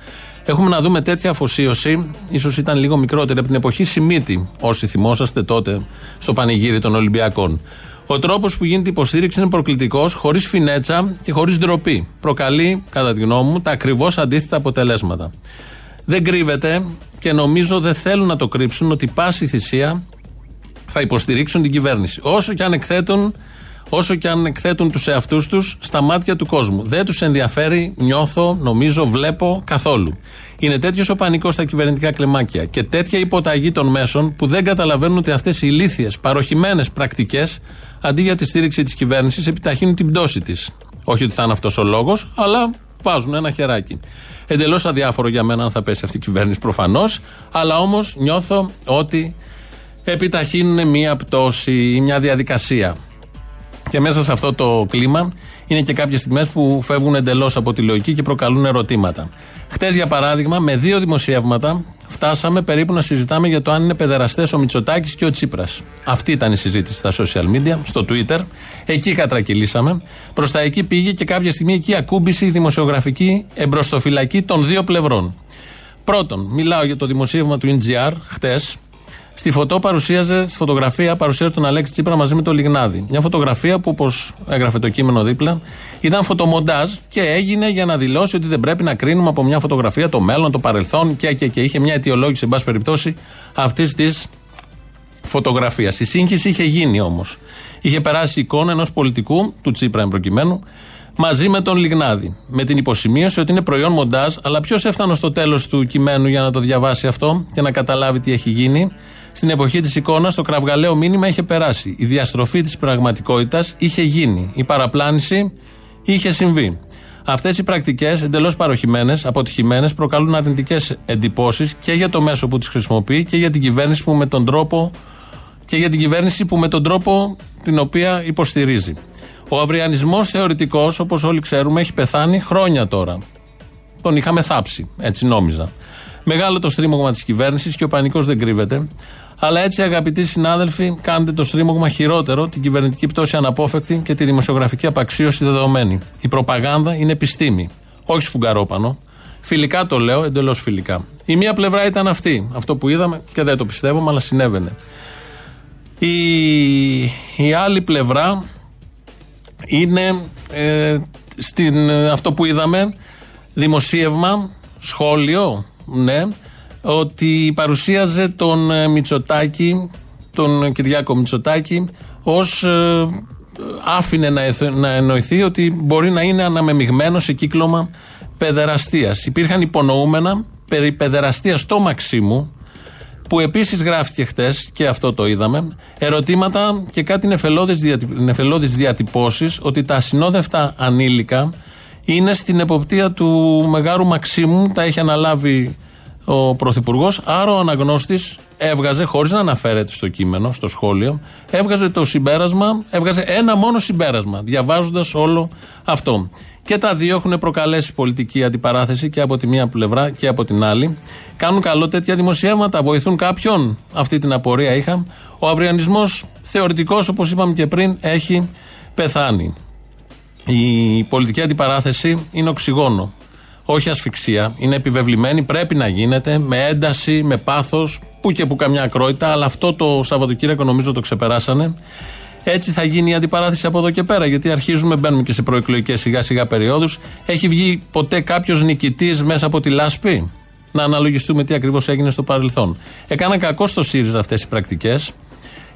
[0.50, 5.42] Έχουμε να δούμε τέτοια αφοσίωση, ίσως ήταν λίγο μικρότερη από την εποχή Σιμίτη, όσοι θυμόσαστε
[5.42, 5.80] τότε
[6.19, 7.61] στο πανηγύρι των Ολυμπιακών.
[8.07, 12.06] Ο τρόπος που γίνεται η υποστήριξη είναι προκλητικός, χωρίς φινέτσα και χωρίς ντροπή.
[12.21, 15.32] Προκαλεί, κατά τη γνώμη μου, τα ακριβώς αντίθετα αποτελέσματα.
[16.06, 16.84] Δεν κρύβεται
[17.19, 20.02] και νομίζω δεν θέλουν να το κρύψουν ότι πάση θυσία
[20.86, 22.21] θα υποστηρίξουν την κυβέρνηση.
[22.23, 23.34] Όσο και αν εκθέτουν,
[23.91, 26.83] όσο και αν εκθέτουν τους εαυτούς τους στα μάτια του κόσμου.
[26.87, 30.19] Δεν τους ενδιαφέρει, νιώθω, νομίζω, βλέπω καθόλου.
[30.59, 35.19] Είναι τέτοιος ο πανικός στα κυβερνητικά κλιμάκια και τέτοια υποταγή των μέσων που δεν καταλαβαίνουν
[35.19, 37.59] ότι αυτές οι ηλίθιες, παροχημένες πρακτικές,
[38.00, 40.71] αντί για τη στήριξη της κυβέρνησης, επιταχύνουν την πτώση της.
[41.05, 42.71] Όχι ότι θα είναι αυτός ο λόγος, αλλά
[43.03, 44.00] βάζουν ένα χεράκι.
[44.47, 47.21] Εντελώς αδιάφορο για μένα αν θα πέσει αυτή η κυβέρνηση προφανώς,
[47.53, 49.35] αλλά όμως νιώθω ότι
[50.05, 52.97] επιταχύνουν μία πτώση ή μια διαδικασία.
[53.91, 55.33] Και μέσα σε αυτό το κλίμα
[55.67, 59.29] είναι και κάποιες στιγμές που φεύγουν εντελώς από τη λογική και προκαλούν ερωτήματα.
[59.69, 64.47] Χτες, για παράδειγμα, με δύο δημοσιεύματα φτάσαμε περίπου να συζητάμε για το αν είναι παιδεραστέ
[64.55, 65.83] ο Μητσοτάκης και ο Τσίπρας.
[66.05, 68.39] Αυτή ήταν η συζήτηση στα social media, στο Twitter.
[68.85, 70.03] Εκεί κατρακυλήσαμε.
[70.35, 75.35] Προς τα εκεί πήγε και κάποια στιγμή εκεί ακούμπησε η δημοσιογραφική εμπροστοφυλακή των δύο πλευρών.
[76.05, 78.76] Πρώτον, μιλάω για το δημοσίευμα του NGR χτες,
[79.41, 83.05] Στη φωτό παρουσίαζε, στη φωτογραφία παρουσίαζε τον Αλέξη Τσίπρα μαζί με τον Λιγνάδη.
[83.09, 85.61] Μια φωτογραφία που, όπως έγραφε το κείμενο δίπλα,
[86.00, 90.09] ήταν φωτομοντάζ και έγινε για να δηλώσει ότι δεν πρέπει να κρίνουμε από μια φωτογραφία
[90.09, 91.61] το μέλλον, το παρελθόν και, και, και.
[91.61, 93.17] Είχε μια αιτιολόγηση, εν πάση περιπτώσει,
[93.55, 94.26] αυτής της
[95.23, 96.00] φωτογραφίας.
[96.00, 97.37] Η σύγχυση είχε γίνει όμως.
[97.81, 100.61] Είχε περάσει η εικόνα ενός πολιτικού, του Τσίπρα εμπροκειμένου,
[101.17, 102.37] μαζί με τον Λιγνάδη.
[102.47, 106.41] Με την υποσημείωση ότι είναι προϊόν μοντάζ, αλλά ποιος έφτανε στο τέλος του κειμένου για
[106.41, 108.91] να το διαβάσει αυτό και να καταλάβει τι έχει γίνει.
[109.32, 111.95] Στην εποχή της εικόνας, το κραυγαλαίο μήνυμα είχε περάσει.
[111.99, 114.50] Η διαστροφή της πραγματικότητας είχε γίνει.
[114.54, 115.52] Η παραπλάνηση
[116.02, 116.78] είχε συμβεί.
[117.26, 122.69] Αυτές οι πρακτικές, εντελώς παροχημένες, αποτυχημένες, προκαλούν αρνητικές εντυπώσεις και για το μέσο που τις
[122.69, 124.90] χρησιμοποιεί και για την κυβέρνηση που με τον τρόπο
[125.64, 128.95] και για την κυβέρνηση που με τον τρόπο την οποία υποστηρίζει.
[129.49, 133.19] Ο αυριανισμός θεωρητικός, όπως όλοι ξέρουμε, έχει πεθάνει χρόνια τώρα.
[134.02, 135.73] Τον είχαμε θάψει, έτσι νόμιζα.
[136.32, 138.88] Μεγάλο το στρίμωγμα της κυβέρνησης και ο πανικός δεν κρύβεται.
[139.40, 144.86] Αλλά έτσι, αγαπητοί συνάδελφοι, κάνετε το στρίμωγμα χειρότερο, την κυβερνητική πτώση αναπόφευκτη και τη δημοσιογραφική
[144.86, 145.99] απαξίωση δεδομένη.
[146.21, 147.69] Η προπαγάνδα είναι επιστήμη,
[148.04, 148.99] όχι σφουγγαρόπανο.
[149.40, 151.04] Φιλικά το λέω, εντελώς φιλικά.
[151.25, 154.75] Η μία πλευρά ήταν αυτή, αυτό που είδαμε και δεν το πιστεύω, αλλά συνέβαινε.
[155.99, 157.00] Η,
[157.36, 158.45] η άλλη πλευρά
[159.66, 160.99] είναι ε,
[161.38, 162.95] στην, αυτό που είδαμε,
[163.54, 166.23] δημοσίευμα, σχόλιο, ναι,
[166.83, 169.91] ότι παρουσίαζε τον ε, Μητσοτάκη,
[170.35, 171.89] τον Κυριάκο Μητσοτάκη,
[172.23, 173.09] ως ε,
[173.85, 177.91] άφηνε να, να εννοηθεί ότι μπορεί να είναι αναμεμειγμένος σε κύκλωμα
[178.39, 179.26] παιδεραστίας.
[179.26, 182.53] Υπήρχαν υπονοούμενα περί παιδεραστίας στο Μαξίμου,
[183.29, 187.29] που επίσης γράφτηκε χτες, και αυτό το είδαμε, ερωτήματα και κάτι
[188.17, 191.53] νεφελώδεις διατυπώσεις ότι τα ασυνόδευτα ανήλικα
[192.14, 193.28] είναι στην εποπτεία του
[193.68, 194.68] Μεγάρου Μαξίμου.
[194.75, 195.76] Τα έχει αναλάβει
[196.25, 197.20] ο Πρωθυπουργός.
[197.25, 201.20] Άρα ο αναγνώστης έβγαζε, χωρίς να αναφέρεται στο κείμενο, στο σχόλιο,
[201.50, 205.49] έβγαζε το συμπέρασμα, έβγαζε ένα μόνο συμπέρασμα, διαβάζοντας όλο
[205.84, 206.30] αυτό.
[206.62, 210.64] Και τα δύο έχουν προκαλέσει πολιτική αντιπαράθεση και από τη μία πλευρά και από την
[210.64, 210.96] άλλη.
[211.36, 213.78] Κάνουν καλό τέτοια δημοσιεύματα, βοηθούν κάποιον.
[213.92, 215.06] Αυτή την απορία είχα.
[215.38, 218.49] Ο αυριανισμός θεωρητικός, όπως είπαμε και πριν, έχει
[218.94, 219.54] πεθάνει.
[220.50, 223.13] Η πολιτική αντιπαράθεση είναι οξυγόνο.
[223.65, 224.54] Όχι ασφυξία.
[224.56, 229.47] Είναι επιβεβλημένη, πρέπει να γίνεται με ένταση, με πάθος, που και που καμιά ακρότητα, αλλά
[229.47, 231.75] αυτό το Σαββατοκύριακο νομίζω το ξεπεράσανε.
[232.45, 236.00] Έτσι θα γίνει η αντιπαράθεση από εδώ και πέρα, γιατί αρχίζουμε, μπαίνουμε και σε προεκλογικές
[236.00, 236.99] σιγά σιγά περιόδους.
[237.26, 240.30] Έχει βγει ποτέ κάποιος νικητής μέσα από τη λάσπη;
[240.73, 242.76] Να αναλογιστούμε τι ακριβώς έγινε στο παρελθόν.
[243.08, 245.13] Έκαναν κακό στο ΣΥΡΙΖΑ αυτές οι πρακτικές.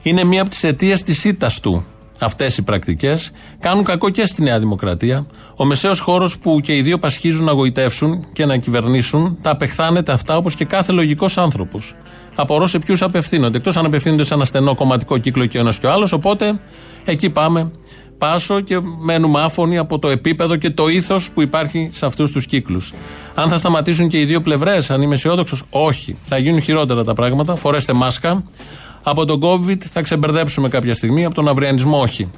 [0.03, 1.85] Είναι μία από τις αιτίες της ήττας του
[2.21, 3.31] αυτές οι πρακτικές.
[3.61, 5.27] Κάνουν κακό και στη Νέα Δημοκρατία.
[5.59, 10.13] Ο μεσαίος χώρος που και οι δύο πασχίζουν να γοητεύσουν και να κυβερνήσουν, τα απεχθάνεται
[10.13, 11.95] αυτά όπως και κάθε λογικός άνθρωπος.
[12.35, 13.57] Απορώ σε ποιους απευθύνονται.
[13.57, 16.13] Εκτός αν απευθύνονται σε ένα στενό κομματικό κύκλο και ο ένας και ο άλλος.
[16.13, 16.61] Οπότε
[17.05, 17.71] εκεί πάμε
[18.19, 22.47] πάσο και μένουμε άφωνοι από το επίπεδο και το ήθος που υπάρχει σε αυτούς τους
[22.47, 22.93] κύκλους.
[23.35, 26.17] Αν θα σταματήσουν και οι δύο πλευρές, αν είμαι αισιόδοξος, όχι.
[26.23, 27.55] Θα γίνουν χειρότερα τα πράγματα.
[27.55, 28.45] Φορέστε μάσκα.
[29.07, 32.31] Από τον COVID θα ξεμπερδέψουμε κάποια στιγμή, από τον αυριανισμό όχι.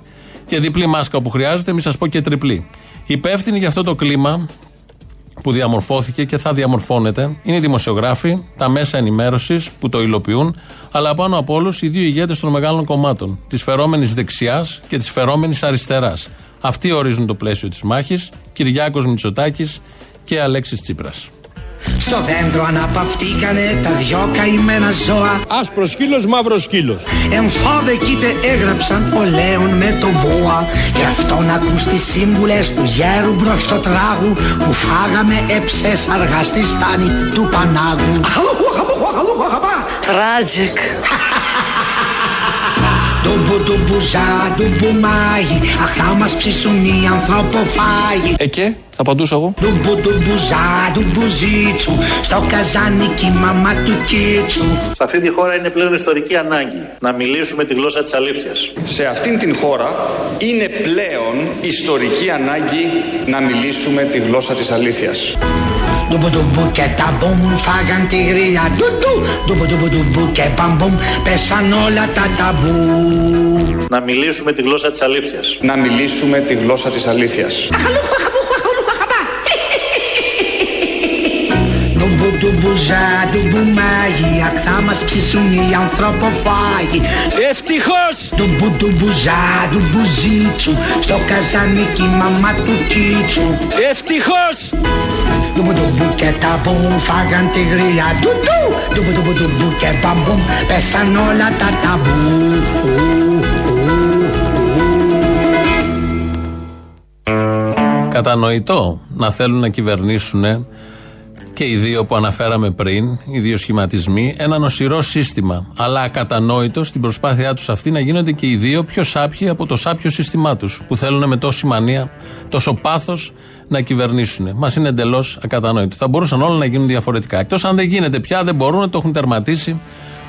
[0.47, 2.67] Και διπλή μάσκα που χρειάζεται, μη σας πω και τριπλή.
[3.07, 4.49] Υπεύθυνοι για αυτό το κλίμα
[5.43, 10.57] που διαμορφώθηκε και θα διαμορφώνεται είναι οι δημοσιογράφοι, τα μέσα ενημέρωσης που το υλοποιούν,
[10.91, 15.11] αλλά πάνω από όλους οι δύο ηγέτες των μεγάλων κομμάτων, της φερόμενης δεξιάς και της
[15.11, 16.29] φερόμενης αριστεράς.
[16.63, 19.81] Αυτοί ορίζουν το πλαίσιο της μάχης, Κυριάκος Μητσοτάκης
[20.25, 21.29] και Αλέξης Τσίπρας.
[21.99, 25.41] Στο δέντρο αναπαυτήκανε τα δυο καημένα ζώα.
[25.61, 27.03] Άσπρος σκύλος, μαύρος σκύλος.
[27.31, 33.63] Εμφόδεκείτε έγραψαν πολέον με το βόα Γι' αυτό να ακούς τις σύμβουλες του γέρου μπρος
[33.63, 34.33] στο τράγου
[34.65, 38.21] Που φάγαμε έψες αργά στη στάνη του Πανάγου.
[40.09, 40.79] Tragic
[43.27, 49.55] Ντουμπου ντουμπουζά, ντουμπουμάγι Αχ θα μας ψήσουν οι ανθρωποφάγοι Ε και, θα απαντούσα εγώ.
[49.61, 56.37] Ντουμπου ντουμπουζά, ντουμπουζίτσου Στο καζάνικι μαμά του κίτσου Σε αυτή τη χώρα είναι πλέον ιστορική
[56.37, 58.73] ανάγκη να μιλήσουμε τη γλώσσα της αλήθειας.
[58.85, 59.91] Σε αυτήν την χώρα
[60.39, 62.87] είναι πλέον ιστορική ανάγκη
[63.27, 65.37] να μιλήσουμε τη γλώσσα της αλήθειας.
[66.09, 69.15] Ντουμπου ντουμπου και τα μπουμ φάγαν τη γρίλα ντουντου
[69.47, 75.59] Ντουμπου ντουμπου ντουμπου και μπαμπούμ πέσαν όλα τα ταμπού Να μιλήσουμε τη γλώσσα της αλήθειας.
[75.61, 77.69] Να μιλήσουμε τη γλώσσα της αλήθειας.
[81.97, 87.01] Ντουμπου ντουμπουζά, ντουμπουμάγι Αχ θα μας ψήσουν οι ανθρωποφάγοι.
[87.51, 88.17] Ευτυχώς!
[88.37, 90.75] Ντουμπου ντουμπουζά, ντουμπουζίτσου
[91.07, 93.47] Στο καζάνικι μαμά του κίτσου
[93.91, 94.57] Ευτυχώς!
[95.55, 98.61] Ντουμπου ντουμπου και τα μπουμ φάγαν τη γρίλα ντουντου
[98.93, 102.17] Ντουμπου ντουμπου ντουμπου και μπαμπούμ πέσαν όλα τα ταμπού.
[108.17, 110.45] Κατανοητό να θέλουν να κυβερνήσουν
[111.57, 115.67] και οι δύο που αναφέραμε πριν, οι δύο σχηματισμοί, ένα νοσηρό σύστημα.
[115.77, 119.77] Αλλά ακατανόητο στην προσπάθειά τους αυτή να γίνονται και οι δύο πιο σάπιοι από το
[119.77, 122.11] σάπιο σύστημά τους, που θέλουν με τόση μανία,
[122.49, 123.33] τόσο πάθος
[123.69, 124.51] να κυβερνήσουν.
[124.55, 125.97] Μας είναι εντελώς ακατανόητο.
[125.97, 127.39] Θα μπορούσαν όλα να γίνουν διαφορετικά.
[127.39, 129.81] Εκτός αν δεν γίνεται πια, δεν μπορούν, το έχουν τερματίσει.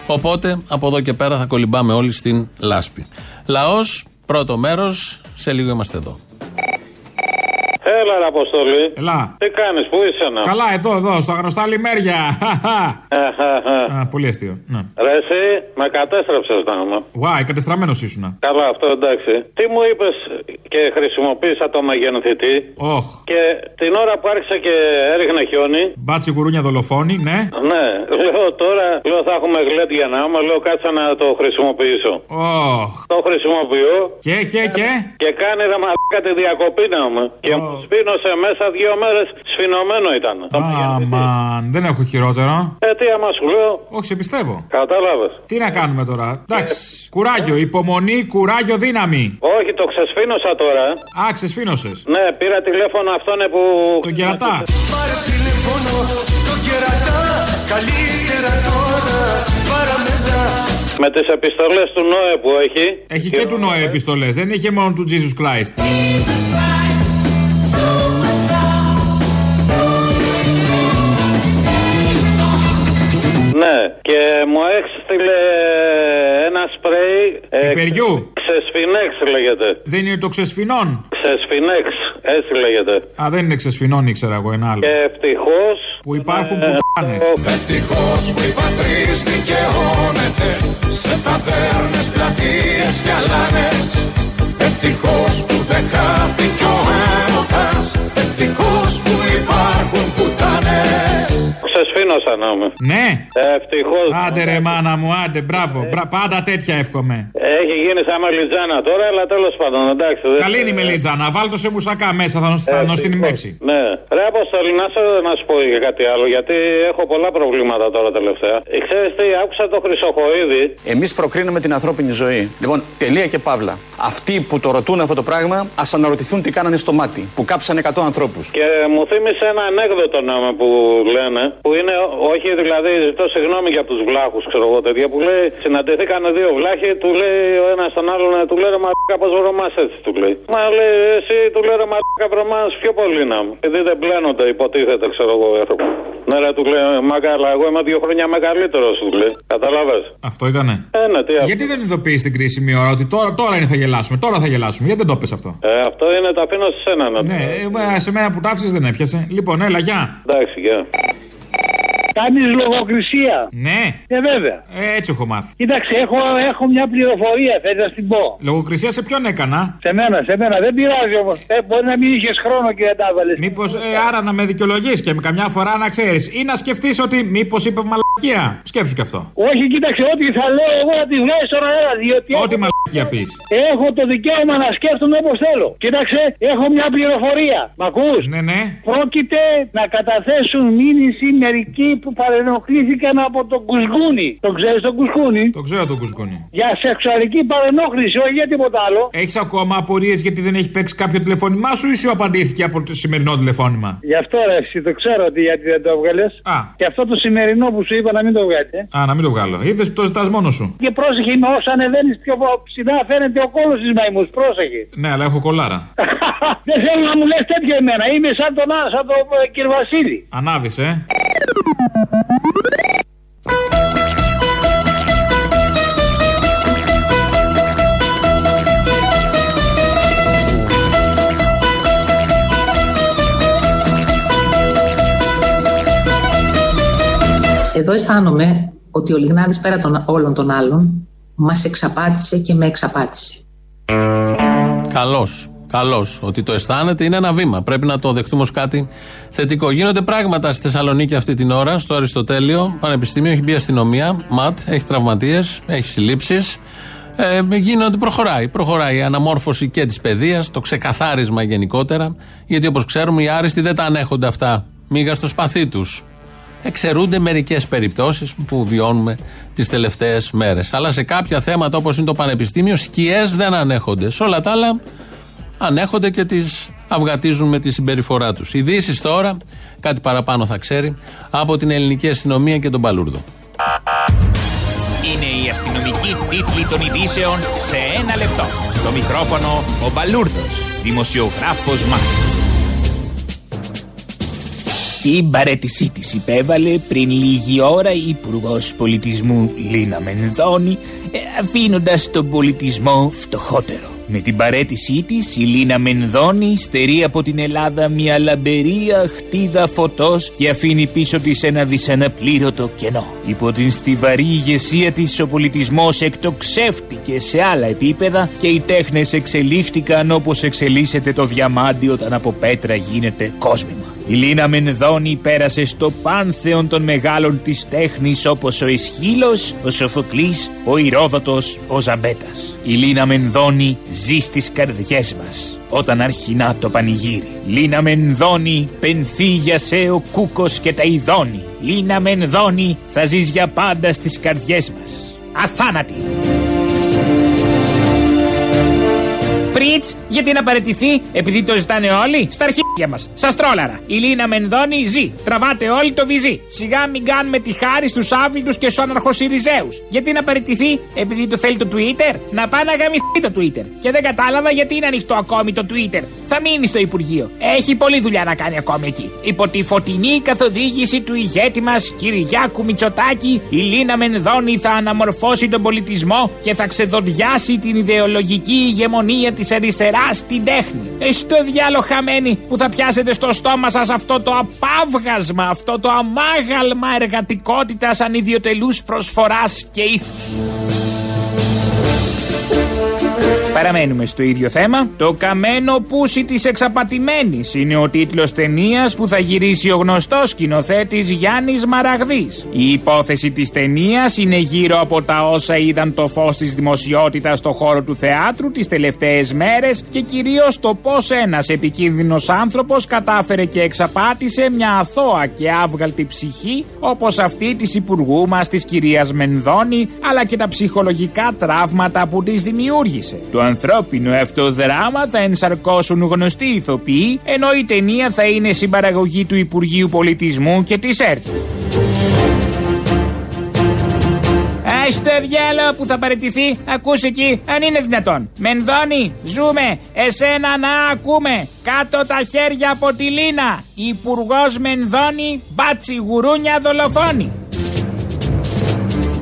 [0.07, 3.05] Οπότε από εδώ και πέρα θα κολυμπάμε όλοι στην λάσπη.
[3.45, 6.19] Λαός, πρώτο μέρος, σε λίγο είμαστε εδώ.
[8.01, 8.83] Έλα, ρε Αποστολή.
[9.01, 9.35] Ελά.
[9.41, 10.41] Τι κάνεις, πού είσαι να.
[10.51, 12.19] Καλά, εδώ, εδώ, στα γνωστά λιμέρια.
[13.95, 14.53] Α, πολύ αστείο.
[14.73, 14.81] Ναι.
[15.05, 15.41] Ρε, εσύ
[15.79, 16.73] με κατέστρεψες να
[17.19, 18.23] Γουάι, κατεστραμμένος ήσουν.
[18.47, 19.33] Καλά, αυτό εντάξει.
[19.57, 20.15] Τι μου είπες
[20.73, 22.55] και χρησιμοποίησα το μεγενθητή.
[22.95, 23.05] Όχ.
[23.31, 23.41] Και
[23.81, 24.75] την ώρα που άρχισα και
[25.13, 25.83] έριχνε χιόνι.
[25.95, 27.39] Μπάτσι γουρούνια δολοφόνη, ναι.
[27.71, 27.85] Ναι,
[28.21, 32.13] λέω τώρα, λέω θα έχουμε γλέντ για να άμα, λέω κάτσα να το χρησιμοποιήσω.
[32.27, 32.91] Όχ.
[33.13, 33.95] Το χρησιμοποιώ.
[34.25, 34.89] Και, και, και;
[35.21, 37.23] Και κάνει ρε μαλάκα τη διακοπή να μου.
[37.45, 40.37] Και μου σφίνωσε μέσα δύο μέρες σφινωμένο ήταν.
[40.95, 42.53] Αμαν, δεν έχω χειρότερο.
[42.87, 43.71] Ε, τι άμα σου λέω.
[43.97, 44.55] Όχι, σε πιστεύω.
[44.79, 45.31] Κατάλαβες.
[45.49, 46.75] Τι να κάνουμε τώρα; Εντάξει.
[47.15, 49.23] Κουράγιο, υπομονή, κουράγιο, δύναμη.
[49.57, 50.85] Όχι, το ξεσφίνωσα τώρα.
[51.21, 51.95] Α, ξεσφίνωσες.
[52.15, 53.61] Ναι, πήρα τηλέφωνο αυτόν που.
[54.07, 54.53] Τον κερατά.
[54.93, 55.93] Πάρε τηλέφωνο
[56.47, 57.21] τον κερατά
[57.73, 59.19] Καλύτερα τώρα
[59.71, 60.43] παραμετά
[60.99, 62.85] Με τις επιστολές του Νόε που έχει.
[63.07, 65.73] Έχει και του Νοέ επιστολές, δεν είχε μόνο του Jesus Christ.
[73.77, 74.19] Ναι, και
[74.51, 75.39] μου έστειλε
[76.49, 77.23] ένα σπρέι.
[77.49, 78.11] ε, Πιπεριού.
[78.39, 79.67] Ξεσφινέξ λέγεται.
[79.93, 80.87] Δεν είναι το ξεσφινών.
[81.15, 81.87] Ξεσφινέξ,
[82.35, 82.95] έτσι λέγεται.
[83.21, 84.81] Α, δεν είναι ξεσφινών, ήξερα εγώ ένα άλλο.
[84.81, 85.77] Και ευτυχώς.
[86.05, 86.71] Που υπάρχουν που
[87.55, 90.49] Ευτυχώς που η πατρίς δικαιώνεται
[91.01, 93.87] Σε ταβέρνες, πλατείες και αλάνες
[94.67, 96.77] Ευτυχώς που δεν χάθηκε ο
[101.59, 102.67] πουτάνες Ξεσφίνωσα να είμαι.
[102.91, 103.05] Ναι.
[103.57, 104.07] Ευτυχώς.
[104.25, 105.77] Άντε ρε μάνα μου, άντε, μπράβο.
[105.91, 107.17] Μπρα- Πάντα τέτοια εύχομαι.
[107.59, 110.21] Έχει γίνει σαν μελιτζάνα τώρα, αλλά τέλος πάντων εντάξει.
[110.31, 113.49] δεν- Καλή είναι η μελίτσα, να βάλω το σε μουσακά μέσα, θα νος- θα νοστινιμεύσει.
[113.69, 113.81] Ναι.
[114.17, 116.55] Ρε Αποστολή, να, σε, να σου πω και κάτι άλλο, γιατί
[116.91, 118.57] έχω πολλά προβλήματα τώρα τελευταία.
[118.75, 120.63] Ε, Ξέρεις τι, άκουσα το Χρυσοχοίδη.
[120.93, 122.41] Εμείς προκρίνουμε την ανθρώπινη ζωή.
[122.61, 123.77] Λοιπόν, τελεία και παύλα.
[124.11, 127.27] Αυτοί που το ρωτούν αυτό το πράγμα, ας αναρωτηθούν τι κάνανε στο μάτι.
[127.35, 128.49] Που κάψαν 100 ανθρώπους.
[128.51, 130.67] Και μου θύμισε ένα ανέκδοτο νόμο που
[131.11, 131.93] λένε, που είναι,
[132.33, 136.89] όχι δηλαδή, ζητώ συγγνώμη για τους βλάχους, ξέρω εγώ τέτοια, που λέει, συναντηθήκαν δύο βλάχοι,
[137.01, 140.35] του λέει ο ένας τον άλλον, του λέει ρε μαλάκα πώς βρωμάς έτσι, του λέει.
[140.55, 143.53] Μα λέει, εσύ του λέει ρε μαλάκα βρωμάς πιο πολύ να μου.
[143.67, 145.85] Επειδή δεν πλένονται, υποτίθεται, ξέρω εγώ, οι άνθρωποι.
[146.29, 149.33] Ναι, ρε, του λέει, μακάλα, εγώ είμαι δύο χρόνια μεγαλύτερος, του λέει.
[149.53, 150.03] Καταλάβες.
[150.29, 150.73] Αυτό ήτανε.
[150.99, 151.49] Ε, ναι, τι αυτό.
[151.51, 154.85] Γιατί δεν ειδοποιείς την κρίσιμη ώρα ότι τώρα, τώρα είναι θα γελάσουμε, τώρα θα γελάσουμε.
[154.87, 157.39] Γιατί δεν το πες αυτό; Ε, αυτό είναι, τα αφήνω σε σένα να Ναι,
[157.95, 159.27] ε, σε μένα που τάφησες δεν έπιασε.
[159.37, 160.23] Λοιπόν, έλα, γεια.
[160.27, 160.85] Εντάξει, γεια.
[162.19, 163.37] Κάνεις λογοκρισία.
[163.67, 163.81] Ναι.
[164.15, 164.57] Ε, βέβαια.
[164.81, 165.51] Ε, έτσι έχω μάθει.
[165.61, 166.19] Κοίταξε, έχω,
[166.51, 168.23] έχω μια πληροφορία, θέλει να την πω.
[168.49, 170.55] Λογοκρισία σε ποιον έκανα; Σε μένα, σε μένα.
[170.65, 171.37] Δεν πειράζει όμως.
[171.47, 173.37] Ε, μπορεί να μην είχες χρόνο και δεν τα έβαλες.
[173.45, 173.69] Μήπως
[174.07, 176.23] άρα να με δικαιολογείς και με καμιά φορά να ξέρεις.
[176.39, 178.43] Ή να σκεφτείς ότι μήπως είπε μαλακία.
[178.71, 179.19] Σκέψου και αυτό.
[179.49, 181.91] Όχι, κοίταξε, ό,τι θα λέω εγώ να τη βγάλει στον αέρα.
[182.03, 183.29] Διότι Ό,τι έχω- μαλακία πεις.
[183.71, 185.67] Έχω το δικαίωμα να σκέφτομαι όπως θέλω.
[185.83, 187.59] Κοίταξε, έχω μια πληροφορία.
[187.79, 188.59] Μ' ακούς; Ναι, ναι.
[188.89, 189.41] Πρόκειται
[189.77, 194.27] να καταθέσουν μήνυση μερικοί που παρενοχλήθηκαν από τον Κουσγούνι.
[194.45, 195.43] Το ξέρεις τον Κουσγούνι.
[195.57, 196.37] Το ξέρω τον κουσκούνι.
[196.59, 199.01] Για σεξουαλική παρενόχληση, όχι για τίποτα άλλο.
[199.21, 202.93] Έχεις ακόμα απορίες γιατί δεν έχει παίξει κάποιο τηλεφώνημά σου ή σου απαντήθηκε από το
[203.01, 206.31] σημερινό τηλεφώνημα; Γι' αυτό ρε, εσύ το ξέρω ότι γιατί δεν το έβγαλες.
[206.55, 206.57] Α.
[206.79, 208.71] Και αυτό το σημερινό που σου είπα να μην το βγάλεις.
[208.97, 209.57] Α, να μην το βγάλω.
[209.69, 210.65] Είδες που το ζητάς μόνος σου.
[210.83, 212.33] Και πρόσεχε με όσο ανεβαίνεις πιο
[212.67, 214.27] ψηλά φαίνεται ο κόλος της μαϊμούς.
[214.37, 214.81] Πρόσεχε.
[215.01, 215.79] Ναι, αλλά έχω κολάρα.
[216.69, 218.03] δεν θέλω να μου λες τέτοια εμένα.
[218.13, 220.17] Είμαι σαν τον Α, σαν τον ε, κύριο Βασίλη.
[220.39, 220.89] Ανάβεις, ε.
[237.87, 243.35] Εδώ αισθάνομαι ότι ο Λιγνάδης πέρα των όλων των άλλων μας εξαπάτησε και με εξαπάτησε.
[244.93, 245.49] Καλώς.
[245.71, 246.19] Καλώς.
[246.21, 247.61] Ότι το αισθάνεται είναι ένα βήμα.
[247.61, 248.87] Πρέπει να το δεχτούμε ως κάτι
[249.29, 249.71] θετικό.
[249.71, 253.31] Γίνονται πράγματα στη Θεσσαλονίκη αυτή την ώρα, στο Αριστοτέλειο Πανεπιστήμιο.
[253.31, 256.57] Έχει μπει η αστυνομία, ΜΑΤ, έχει τραυματίες, έχει συλλήψεις.
[257.15, 258.47] Ε, γίνονται, προχωράει.
[258.47, 262.15] Προχωράει η αναμόρφωση και της παιδείας, το ξεκαθάρισμα γενικότερα.
[262.45, 264.65] Γιατί όπως ξέρουμε, οι άριστοι δεν τα ανέχονται αυτά.
[264.87, 266.03] Μίγα στο σπαθί τους.
[266.63, 269.17] Εξαιρούνται μερικές περιπτώσεις που βιώνουμε
[269.53, 270.73] τις τελευταίες μέρες.
[270.73, 274.09] Αλλά σε κάποια θέματα όπως είναι το Πανεπιστήμιο, σκιές δεν ανέχονται.
[274.09, 274.79] Σε όλα τα άλλα,
[275.57, 278.53] ανέχονται και τις αυγατίζουν με τη συμπεριφορά τους.
[278.53, 279.37] Ειδήσει τώρα,
[279.79, 280.95] κάτι παραπάνω θα ξέρει,
[281.29, 283.23] από την ελληνική αστυνομία και τον Παλούρδο.
[285.13, 288.43] Είναι η αστυνομική τίτλη των ειδήσεων σε ένα λεπτό.
[288.73, 292.35] Στο μικρόφωνο ο Μπαλούρδος, δημοσιογράφος Μάρκος.
[295.01, 300.77] Την παρέτησή της υπέβαλε πριν λίγη ώρα η Υπουργός Πολιτισμού Λίνα Μενδώνη,
[301.39, 303.96] αφήνοντας τον πολιτισμό φτωχότερο.
[304.09, 310.31] Με την παρέτησή της, η Λίνα Μενδώνη στερεί από την Ελλάδα μια λαμπερία χτίδα φωτός
[310.37, 313.05] και αφήνει πίσω της ένα δυσαναπλήρωτο κενό.
[313.25, 320.11] Υπό την στιβαρή ηγεσία της, ο πολιτισμός εκτοξεύτηκε σε άλλα επίπεδα και οι τέχνες εξελίχθηκαν
[320.11, 323.86] όπως εξελίσσεται το διαμάντι όταν από πέτρα γίνεται κόσμημα.
[324.07, 330.51] Η Λίνα Μενδώνη πέρασε στο πάνθεον των μεγάλων της τέχνης όπως ο Εσχύλος, ο Σοφοκλής,
[330.65, 332.57] ο Ηρόδοτος, ο Ζαμπέτας.
[332.63, 337.27] Η Λίνα Μενδώνη ζει στις καρδιές μας όταν αρχινά το πανηγύρι.
[337.47, 341.43] Λίνα Μενδώνη πενθεί για σε ο Κούκος και τα Ιδώνη.
[341.61, 345.17] Λίνα Μενδώνη θα ζεις για πάντα στις καρδιές μας.
[345.31, 346.46] Αθάνατη!
[349.57, 353.09] Πριτ, γιατί να παραιτηθεί, επειδή το ζητάνε όλοι, στα αρχίδια μας.
[353.13, 353.79] Σα τρόλαρα.
[353.87, 355.11] Η Λίνα Μενδώνη ζει.
[355.23, 356.41] Τραβάτε όλοι το βυζί.
[356.47, 359.81] Σιγά μην κάνουμε τη χάρη στους άβλητους και στους αναρχοσυριζέους.
[359.89, 363.65] Γιατί να παραιτηθεί, επειδή το θέλει το Twitter, να πάει να γαμηθεί το Twitter.
[363.81, 366.03] Και δεν κατάλαβα γιατί είναι ανοιχτό ακόμη το Twitter.
[366.27, 367.31] Θα μείνει στο Υπουργείο.
[367.57, 369.09] Έχει πολλή δουλειά να κάνει ακόμη εκεί.
[369.21, 375.61] Υπό τη φωτεινή καθοδήγηση του ηγέτη μας, Κυριάκου Μητσοτάκη, η Λίνα Μενδώνη θα αναμορφώσει τον
[375.61, 380.91] πολιτισμό και θα ξεδοντιάσει την ιδεολογική ηγεμονία της αριστεράς στην τέχνη.
[380.99, 385.89] Ε, στο διάλογο χαμένοι που θα πιάσετε στο στόμα σας αυτό το απάβγασμα, αυτό το
[385.89, 390.76] αμάγαλμα εργατικότητας ανιδιοτελούς προσφοράς και ήθους.
[393.57, 394.89] Παραμένουμε στο ίδιο θέμα.
[394.97, 401.09] Το καμένο πούσι της εξαπατημένης είναι ο τίτλος ταινίας που θα γυρίσει ο γνωστός σκηνοθέτης
[401.09, 402.47] Γιάννης Μαραγδής.
[402.51, 407.51] Η υπόθεση της ταινίας είναι γύρω από τα όσα είδαν το φως της δημοσιότητας στο
[407.51, 413.61] χώρο του θεάτρου τις τελευταίες μέρες και κυρίως το πώς ένας επικίνδυνος άνθρωπος κατάφερε και
[413.61, 420.25] εξαπάτησε μια αθώα και άβγαλτη ψυχή όπως αυτή της υπουργού μας της κυρίας Μενδώνη αλλά
[420.25, 423.19] και τα ψυχολογικά τραύματα που της δημιούργησε.
[423.31, 429.35] Το ανθρώπινο αυτό δράμα θα ενσαρκώσουν γνωστοί ηθοποιοί, ενώ η ταινία θα είναι συμπαραγωγή του
[429.35, 431.25] Υπουργείου Πολιτισμού και της ΕΡΤ.
[434.83, 438.29] Άιστο διάλο που θα παραιτηθεί, ακούς εκεί, αν είναι δυνατόν.
[438.37, 441.47] Μενδώνη, ζούμε, εσένα να ακούμε.
[441.63, 443.63] Κάτω τα χέρια από τη Λίνα.
[443.75, 447.31] Υπουργός Μενδώνη, μπάτσι γουρούνια δολοφόνη.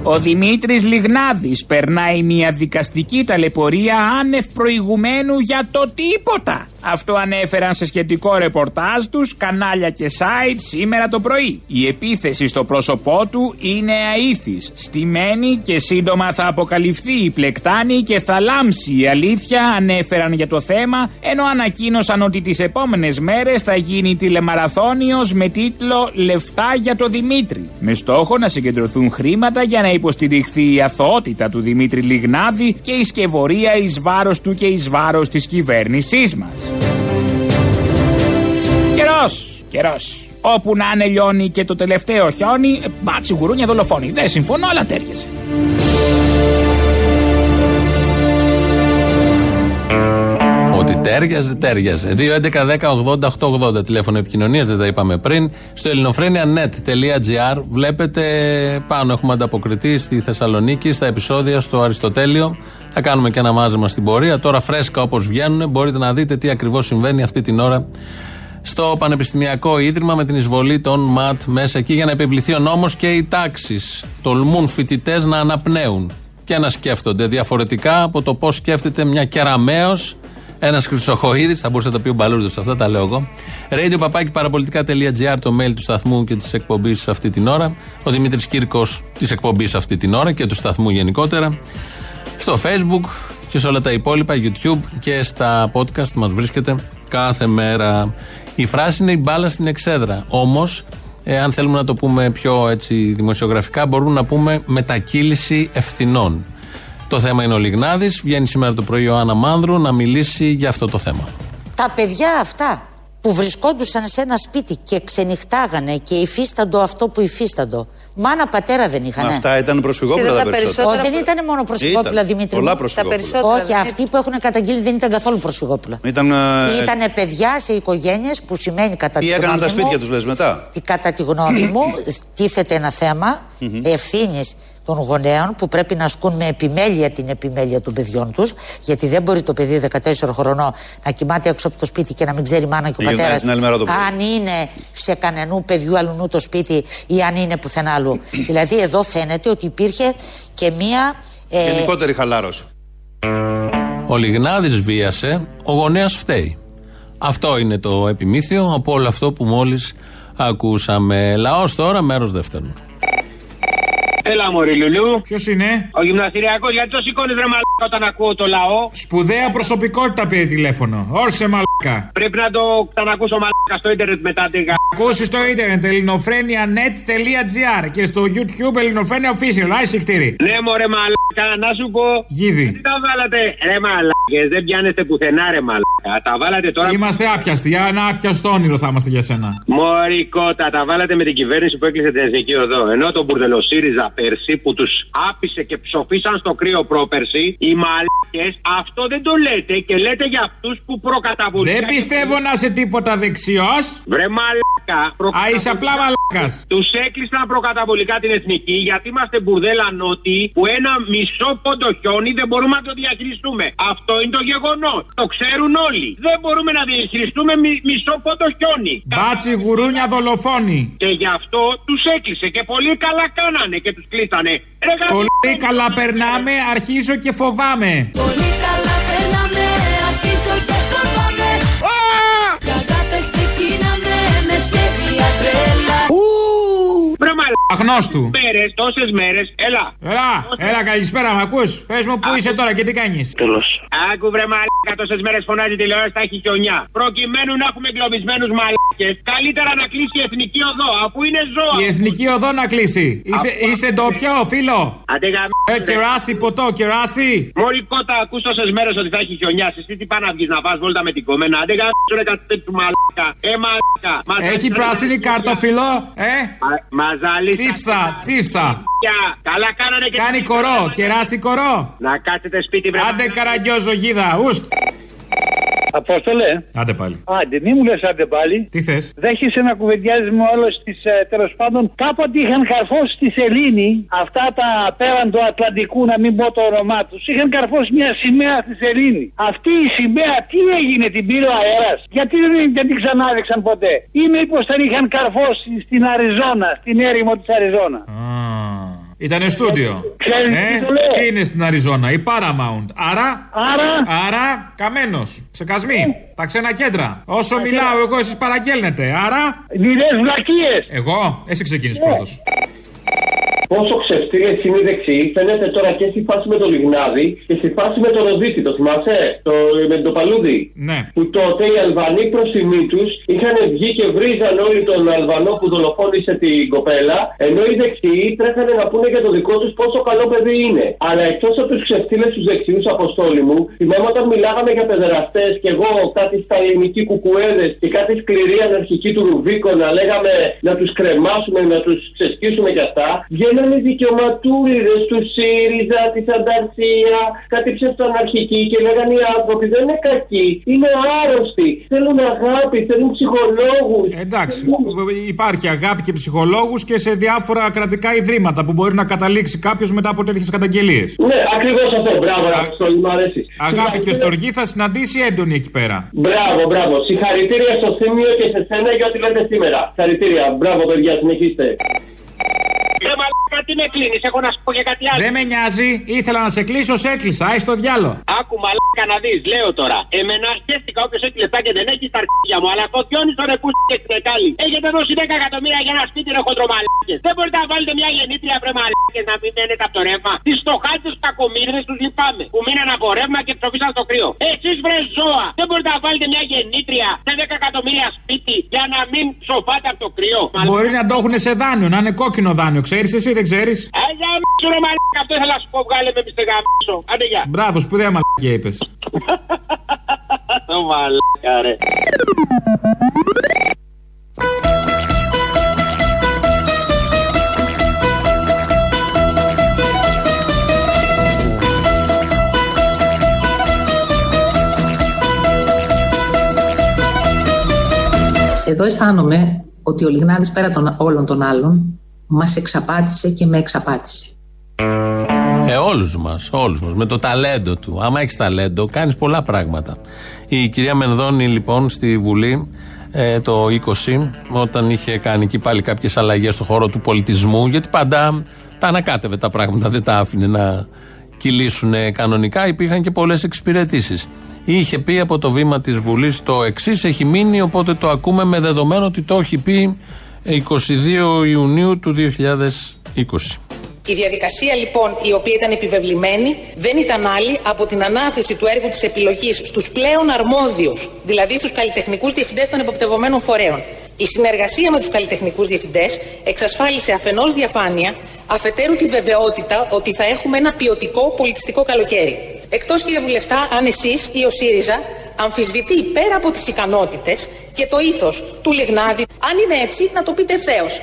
[0.07, 6.67] Ο Δημήτρης Λιγνάδης περνάει μια δικαστική ταλαιπωρία άνευ προηγουμένου για το τίποτα.
[6.87, 11.61] Αυτό ανέφεραν σε σχετικό ρεπορτάζ τους κανάλια και site σήμερα το πρωί.
[11.67, 18.19] Η επίθεση στο πρόσωπό του είναι αήθης, στημένη και σύντομα θα αποκαλυφθεί η πλεκτάνη και
[18.19, 23.75] θα λάμψει η αλήθεια ανέφεραν για το θέμα ενώ ανακοίνωσαν ότι τις επόμενες μέρες θα
[23.75, 29.89] γίνει τηλεμαραθώνιος με τίτλο «Λεφτά για το Δημήτρη» με στόχο να συγκεντρωθούν χρήματα για να
[29.89, 35.29] υποστηριχθεί η αθωότητα του Δημήτρη Λιγνάδη και η σκευωρία εις βάρος του και εις βάρος
[35.29, 36.74] της κυβέρνησής μας.
[38.95, 40.27] Καιρός, καιρός.
[40.41, 44.11] Όπου να είναι λιώνει και το τελευταίο χιόνι, ε, μπάτσι γουρούνια δολοφόνη.
[44.11, 45.25] Δεν συμφωνώ, αλλά τέριαζε.
[50.77, 52.15] Ότι τέριαζε, τέριαζε.
[52.17, 55.51] 2.11.10.80.880 τηλέφωνο επικοινωνία, δεν τα είπαμε πριν.
[55.73, 58.23] Στο ελληνοφρένια.net.gr βλέπετε
[58.87, 62.55] πάνω έχουμε ανταποκριτή στη Θεσσαλονίκη στα επεισόδια στο Αριστοτέλειο.
[62.93, 64.39] Θα κάνουμε και ένα μάζεμα στην πορεία.
[64.39, 67.87] Τώρα φρέσκα όπως βγαίνουν, μπορείτε να δείτε τι ακριβώς συμβαίνει αυτή την ώρα
[68.67, 72.95] στο Πανεπιστημιακό Ίδρυμα με την εισβολή των ΜΑΤ μέσα εκεί για να επιβληθεί ο νόμος
[72.95, 74.03] και οι τάξεις.
[74.21, 76.11] Τολμούν φοιτητές να αναπνέουν
[76.43, 79.97] και να σκέφτονται διαφορετικά από το πώς σκέφτεται μια κεραμαίο,
[80.59, 83.27] ένας Χρυσοχοίδης, θα μπορούσε να τα πει ο Μπαλούρδος αυτά, τα λέω εγώ.
[83.69, 87.75] Radio παπάκι παραπολιτικά.gr, το mail του σταθμού και της εκπομπής αυτή την ώρα.
[88.03, 91.57] Ο Δημήτρης Κύρκος της εκπομπής αυτή την ώρα και του σταθμού γενικότερα.
[92.37, 93.09] Στο Facebook
[93.47, 96.75] και σε όλα τα υπόλοιπα, YouTube και στα podcast μας βρίσκεται
[97.09, 98.13] κάθε μέρα.
[98.55, 100.25] Η φράση είναι η μπάλα στην εξέδρα.
[100.29, 100.83] Όμως,
[101.43, 106.45] αν θέλουμε να το πούμε πιο έτσι δημοσιογραφικά, μπορούμε να πούμε μετακύληση ευθυνών.
[107.07, 108.21] Το θέμα είναι ο Λιγνάδης.
[108.23, 111.27] Βγαίνει σήμερα το πρωί ο Άννα Μάνδρου να μιλήσει για αυτό το θέμα.
[111.75, 112.81] Τα παιδιά αυτά
[113.25, 117.87] που βρισκόντουσαν σε ένα σπίτι και ξενυχτάγανε και υφίσταντο αυτό που υφίσταντο.
[118.15, 119.25] Μάνα πατέρα δεν είχαν.
[119.25, 120.89] Αυτά ήταν προσφυγόπουλα τα περισσότερα.
[120.89, 122.55] Όχι, δεν ήταν μόνο προσφυγόπουλα, Ήταν; Δημήτρη.
[122.55, 122.77] Πολλά μου.
[122.77, 123.17] προσφυγόπουλα.
[123.17, 125.99] Τα Τα περισσότερα Όχι, αυτοί που έχουν καταγγείλει δεν ήταν καθόλου προσφυγόπουλα.
[126.03, 126.31] Ήταν.
[126.31, 126.35] ε,
[126.83, 130.09] Ήταν παιδιά σε οικογένειες που σημαίνει κατά Τι τη έκαναν γνώμη τα σπίτια μου, τους,
[130.09, 130.69] λες μετά.
[130.71, 131.81] τι- Κατά τη γνώμη μου,
[132.35, 133.81] τίθεται ένα θέμα Μμμ.
[133.83, 138.53] ευθύνης των γονέων που πρέπει να ασκούν με επιμέλεια την επιμέλεια των παιδιών τους.
[138.81, 140.73] Γιατί δεν μπορεί το παιδί 14 χρονών
[141.05, 143.15] να κοιμάται έξω από το σπίτι και να μην ξέρει η μάνα και ο Γυρνάει
[143.15, 143.95] πατέρας την άλλη μέρα το πρωί.
[143.95, 148.19] αν είναι σε κανενού παιδιού αλλού το σπίτι ή αν είναι πουθενά αλλού.
[148.47, 150.13] δηλαδή εδώ φαίνεται ότι υπήρχε
[150.53, 151.13] και μία.
[151.49, 152.63] ε, Γενικότερη χαλάρωση.
[154.07, 156.57] Ο Λιγνάδης βίασε, ο γονέας φταίει.
[157.19, 159.93] Αυτό είναι το επιμήθειο από όλο αυτό που μόλις
[160.35, 161.35] ακούσαμε.
[161.35, 162.71] Λαός τώρα, μέρος δεύτερος.
[164.31, 165.21] Έλα, Μωρή Λουλού.
[165.21, 170.27] Ποιος είναι; Ο γυμναστηριακός, γιατί το σηκώνεις ρε μαλάκα όταν ακούω το λαό; Σπουδαία προσωπικότητα
[170.27, 171.07] πήρε τηλέφωνο.
[171.11, 172.09] Όρσε μαλάκα.
[172.13, 172.61] Πρέπει να το
[172.93, 174.73] ξανακούσω μαλάκα στο ίντερνετ μετά τη γα.
[174.93, 179.69] Ακούσεις στο ίντερνετ ελληνοφρένια.net.gr και στο YouTube ελληνοφρένια official.
[179.77, 180.35] Άισε κτήρι.
[180.41, 182.03] Ναι, μωρέ μαλάκα, να σου πω.
[182.27, 182.71] Γίδι.
[182.71, 185.83] Τι τα βάλατε, ρε μαλάκες, δεν πιάνεστε πουθενά ρε μαλάκα.
[186.23, 186.89] Τα βάλατε τώρα.
[186.91, 187.69] Είμαστε άπιαστοι.
[187.69, 189.63] Για ένα άπιαστο όνειρο θα είμαστε για σένα.
[189.65, 192.89] Μωρικότα, τα βάλατε με την κυβέρνηση που έκλεισε την Εθνική Οδό.
[192.91, 194.91] Ενώ τον Μπουρδελο ΣΥΡΙΖΑ πέρσι που τους
[195.29, 198.45] άπησε και ψοφίσαν στο κρύο πρόπερσι, Οι μαλάκε
[198.79, 201.75] αυτό δεν το λέτε και λέτε για αυτούς που προκαταβολικά.
[201.79, 203.85] Δεν πιστεύω να είσαι τίποτα δεξιός.
[204.05, 205.01] Βρε μαλάκα.
[205.39, 206.45] Α, είσαι απλά μαλάκα.
[206.67, 212.47] Τους έκλεισαν προκαταβολικά την εθνική γιατί είμαστε μπουρδέλα νότι που ένα μισό πόντο χιόνι δεν
[212.47, 213.65] μπορούμε να το διαχειριστούμε.
[213.91, 215.01] Αυτό είναι το γεγονός.
[215.19, 216.07] Το ξέρουν όλοι.
[216.27, 218.95] Δεν μπορούμε να διαχειριστούμε μι- μισό πόντο χιόνι.
[219.05, 220.79] Μπάτσι γουρούνια δολοφόνοι.
[221.01, 224.49] Και γι' αυτό τους έκλεισε και πολύ καλά κάνανε και τους κλείσανε.
[224.85, 228.09] Ρε, γαμ- Πολύ καλά περνάμε, αρχίζω και φοβάμαι.
[228.13, 228.49] Πολύ
[237.73, 238.21] Αγνώστου.
[238.41, 239.83] Μέρες, τόσες μέρες, έλα.
[240.13, 240.31] Έλα,
[240.69, 243.65] έλα, καλησπέρα, μ' ακούς; Πες μου πού είσαι τώρα και τι κάνεις; Τέλος.
[244.11, 246.77] Άκου βρε μαλάκα, τόσες μέρες φωνάζει τηλεόραση, θα έχει χιονιά.
[246.91, 251.75] Προκειμένου να έχουμε εγκλωβισμένους μαλάκες, καλύτερα να κλείσει η εθνική οδό, αφού είναι ζώα.
[251.83, 253.07] Η εθνική οδό να κλείσει.
[253.31, 254.79] Είσαι, είσαι ντόπιο, φίλο.
[255.13, 255.49] Άντε γαμ...
[255.73, 257.51] Ε, κεράσι, ποτό, κεράσι.
[257.55, 259.73] Μόλι κότα, ακούς τόσες μέρες ότι θα έχει χιονιά.
[259.77, 261.59] Εσύ τι πάνε να βγεις να πας βόλτα με την κομμένα.
[261.61, 261.75] Άντε
[263.17, 263.31] γαμ...
[263.41, 263.51] ρε κατσέπ του μαλάκα.
[263.51, 264.13] Ε, μαλάκα.
[264.27, 265.59] Μας Έχει ζαλίζετε πράσινη την κάρτα, χιονιά.
[265.63, 265.89] φίλο.
[266.15, 266.31] Ε,
[266.65, 268.65] Μα- Μας ζαλίσατε τσίφσα, τα τσίφσα.
[268.73, 269.37] χιονιά.
[269.49, 270.17] Καλά κάνανε και...
[270.17, 271.95] Κάνει κορό, κεράσι κορό.
[271.99, 273.01] Να κάτσετε σπίτι βρε.
[273.09, 274.63] Άντε καραγκιόζο γίδα, ουστ.
[275.91, 276.63] Απόστολε.
[276.73, 277.23] Άντε πάλι.
[277.39, 278.67] Άντε, μη μου λες άντε πάλι.
[278.71, 280.93] Τι θες; Δέχεσαι να κουβεντιάζει με όλο τη
[281.29, 281.91] τέλος πάντων.
[281.95, 287.05] Κάποτε είχαν καρφώσει στη Σελήνη αυτά τα πέραν του Ατλαντικού, να μην πω το όνομά
[287.05, 287.27] τους.
[287.27, 289.33] Είχαν καρφώσει μια σημαία στη Σελήνη.
[289.49, 293.93] Αυτή η σημαία τι έγινε, την πήρε ο αέρας; Γιατί δεν, δεν την ξανάδειξαν ποτέ;
[294.11, 298.01] Ή μήπως την είχαν καρφώσει στην Αριζόνα, στην έρημο της Αριζόνα;
[299.17, 300.03] Ήτανε στούντιο.
[300.17, 301.11] Ξέρεις Ε, τι το λέω.
[301.11, 302.85] τι είναι στην Αριζόνα, η Paramount.
[302.95, 305.41] Άρα, Άρα, άρα, καμένος.
[305.51, 306.15] Ψεκασμοί.
[306.35, 307.21] Τα ξένα κέντρα.
[307.25, 309.03] Όσο μιλάω εγώ, εσείς παραγγέλνετε.
[309.25, 309.65] Άρα.
[309.77, 310.87] λιδέ βλακίες.
[310.89, 312.39] Εγώ, εσύ ξεκίνησες πρώτος.
[313.67, 317.69] Πόσο ξεφτύλε είναι οι δεξιοί φαίνεται τώρα και στη φάση με το Λιγνάδι και στη
[317.77, 318.61] φάση με το Ροδίτη.
[318.61, 319.53] Το θυμάσαι, το,
[319.91, 320.71] με το Παλούδι.
[320.75, 320.99] Ναι.
[321.13, 325.69] Που τότε οι Αλβανοί προς τιμή τους είχαν βγει και βρίζαν όλοι τον Αλβανό που
[325.73, 330.25] δολοφόνησε την κοπέλα, ενώ οι δεξιοί τρέχανε να πούνε για το δικό τους πόσο καλό
[330.31, 330.85] παιδί είναι.
[331.09, 335.69] Αλλά εκτός από τους ξεφτύλες τους δεξιούς, Αποστόλη μου, θυμάμαι όταν μιλάγαμε για παιδεραστές και
[335.69, 340.33] εγώ κάτι στα ελληνικοί κουκουέδες και κάτι σκληρή αναρχική του Ρουβίκο να λέγαμε
[340.67, 347.19] να τους κρεμάσουμε, να τους ξεσκίσουμε κι αυτά, βγαίνανε δικαιωματούριδε του ΣΥΡΙΖΑ, της Ανταρσία,
[347.53, 350.89] κάτι ψευτοαναρχική και λέγανε οι άνθρωποι δεν είναι κακοί, είναι
[351.21, 354.07] άρρωστοι, θέλουν αγάπη, θέλουν ψυχολόγους.
[354.25, 354.59] Εντάξει,
[355.33, 360.09] υπάρχει αγάπη και ψυχολόγους και σε διάφορα κρατικά ιδρύματα που μπορεί να καταλήξει κάποιος μετά
[360.13, 361.07] από τέτοιες καταγγελίες.
[361.29, 362.11] Ναι, ακριβώς αυτό.
[362.23, 363.41] Μπράβο, Αποστόλη, μου αρέσει.
[363.69, 365.97] Αγάπη και στοργή θα συναντήσει έντονη εκεί πέρα.
[366.13, 366.95] Μπράβο, μπράβο.
[367.07, 369.79] Συγχαρητήρια στο Θήμιο και σε σένα για ό,τι λέτε σήμερα.
[369.85, 370.45] Συγχαρητήρια.
[370.59, 371.75] Μπράβο, παιδιά, συνεχίστε.
[373.07, 375.19] Ρε μαλάκα τι με κλείνεις, έχω να σου πω και κάτι άλλο.
[375.25, 375.89] Δεν με νοιάζει,
[376.19, 377.43] ήθελα να σε κλείσω, σε έκλεισα.
[377.49, 378.09] Άι στο διάλο.
[378.39, 379.97] Άκου μαλάκα να δεις, λέω τώρα.
[380.19, 383.49] Εμένα χαίστηκα όποιος έχει λεφτά και δεν έχει τα αρχίδια μου, αλλά το πιόνι στον
[383.55, 384.49] επούστη και στην εκάλη.
[384.65, 387.19] Έχετε δώσει 10 εκατομμύρια για ένα σπίτι ρε χοντρομαλάκες.
[387.25, 390.33] Δεν μπορείτε να βάλετε μια γεννήτρια βρε μαλάκες να μην μένετε από το ρεύμα.
[390.47, 392.43] Τις στοχάτες τους κακομύριδες τους λυπάμαι.
[392.53, 394.29] Που μείναν από ρεύμα και ψοφίσαν στο κρύο.
[394.51, 395.45] Εσείς βρε ζώα.
[395.59, 399.99] Δεν μπορείτε να βάλετε μια γεννήτρια σε 10 εκατομμύρια σπίτι για να μην ψοφάτε από
[400.05, 400.41] το κρύο.
[400.69, 402.81] Μπορεί να το έχουν σε δάνειο, να είναι κόκκινο δάνειο.
[402.95, 406.21] Ξέρεις εσύ, δεν ξέρεις; Αγιά μίσου ρε μαλάκα, αυτό ήθελα να σου πω, βγάλε με
[406.25, 407.03] μιστε γαμίσο.
[407.13, 407.45] Άντε γεια.
[407.47, 408.77] Μπράβο, σπουδαία μαλακία είπες.
[410.67, 411.77] Το μαλάκα ρε.
[428.65, 434.25] Εδώ αισθάνομαι ότι ο Λιγνάδης πέρα των όλων των άλλων μας εξαπάτησε και με εξαπάτησε.
[435.67, 438.03] Ε, όλους μας, όλους μας, με το ταλέντο του.
[438.03, 439.97] Άμα έχεις ταλέντο, κάνεις πολλά πράγματα.
[440.47, 442.67] Η κυρία Μενδώνη, λοιπόν, στη Βουλή
[443.11, 443.65] ε, το
[444.05, 448.43] 20, όταν είχε κάνει εκεί πάλι κάποιες αλλαγές στο χώρο του πολιτισμού, γιατί πάντα
[448.79, 450.87] τα ανακάτευε τα πράγματα, δεν τα άφηνε να
[451.37, 454.27] κυλήσουν κανονικά, υπήρχαν και πολλές εξυπηρετήσεις.
[454.65, 458.59] Είχε πει από το βήμα της Βουλής το εξής, έχει μείνει, οπότε το ακούμε με
[458.59, 459.97] δεδομένο ότι το έχει πει
[460.45, 462.23] 22 Ιουνίου του 2020.
[464.05, 468.89] Η διαδικασία λοιπόν η οποία ήταν επιβεβλημένη δεν ήταν άλλη από την ανάθεση του έργου
[468.89, 473.83] της επιλογής στους πλέον αρμόδιους, δηλαδή στους καλλιτεχνικούς διευθυντές των εποπτευωμένων φορέων.
[474.17, 478.15] Η συνεργασία με τους καλλιτεχνικούς διευθυντές εξασφάλισε αφενός διαφάνεια,
[478.47, 482.59] αφετέρου τη βεβαιότητα ότι θα έχουμε ένα ποιοτικό πολιτιστικό καλοκαίρι.
[482.77, 484.99] Εκτός κύριε Βουλευτά, αν εσείς ή ο ΣΥΡΙΖΑ
[485.35, 490.31] αμφισβητεί πέρα από τις ικανότητες και το ήθος του Λιγνάδη, αν είναι έτσι να το
[490.31, 491.01] πείτε ευθέως.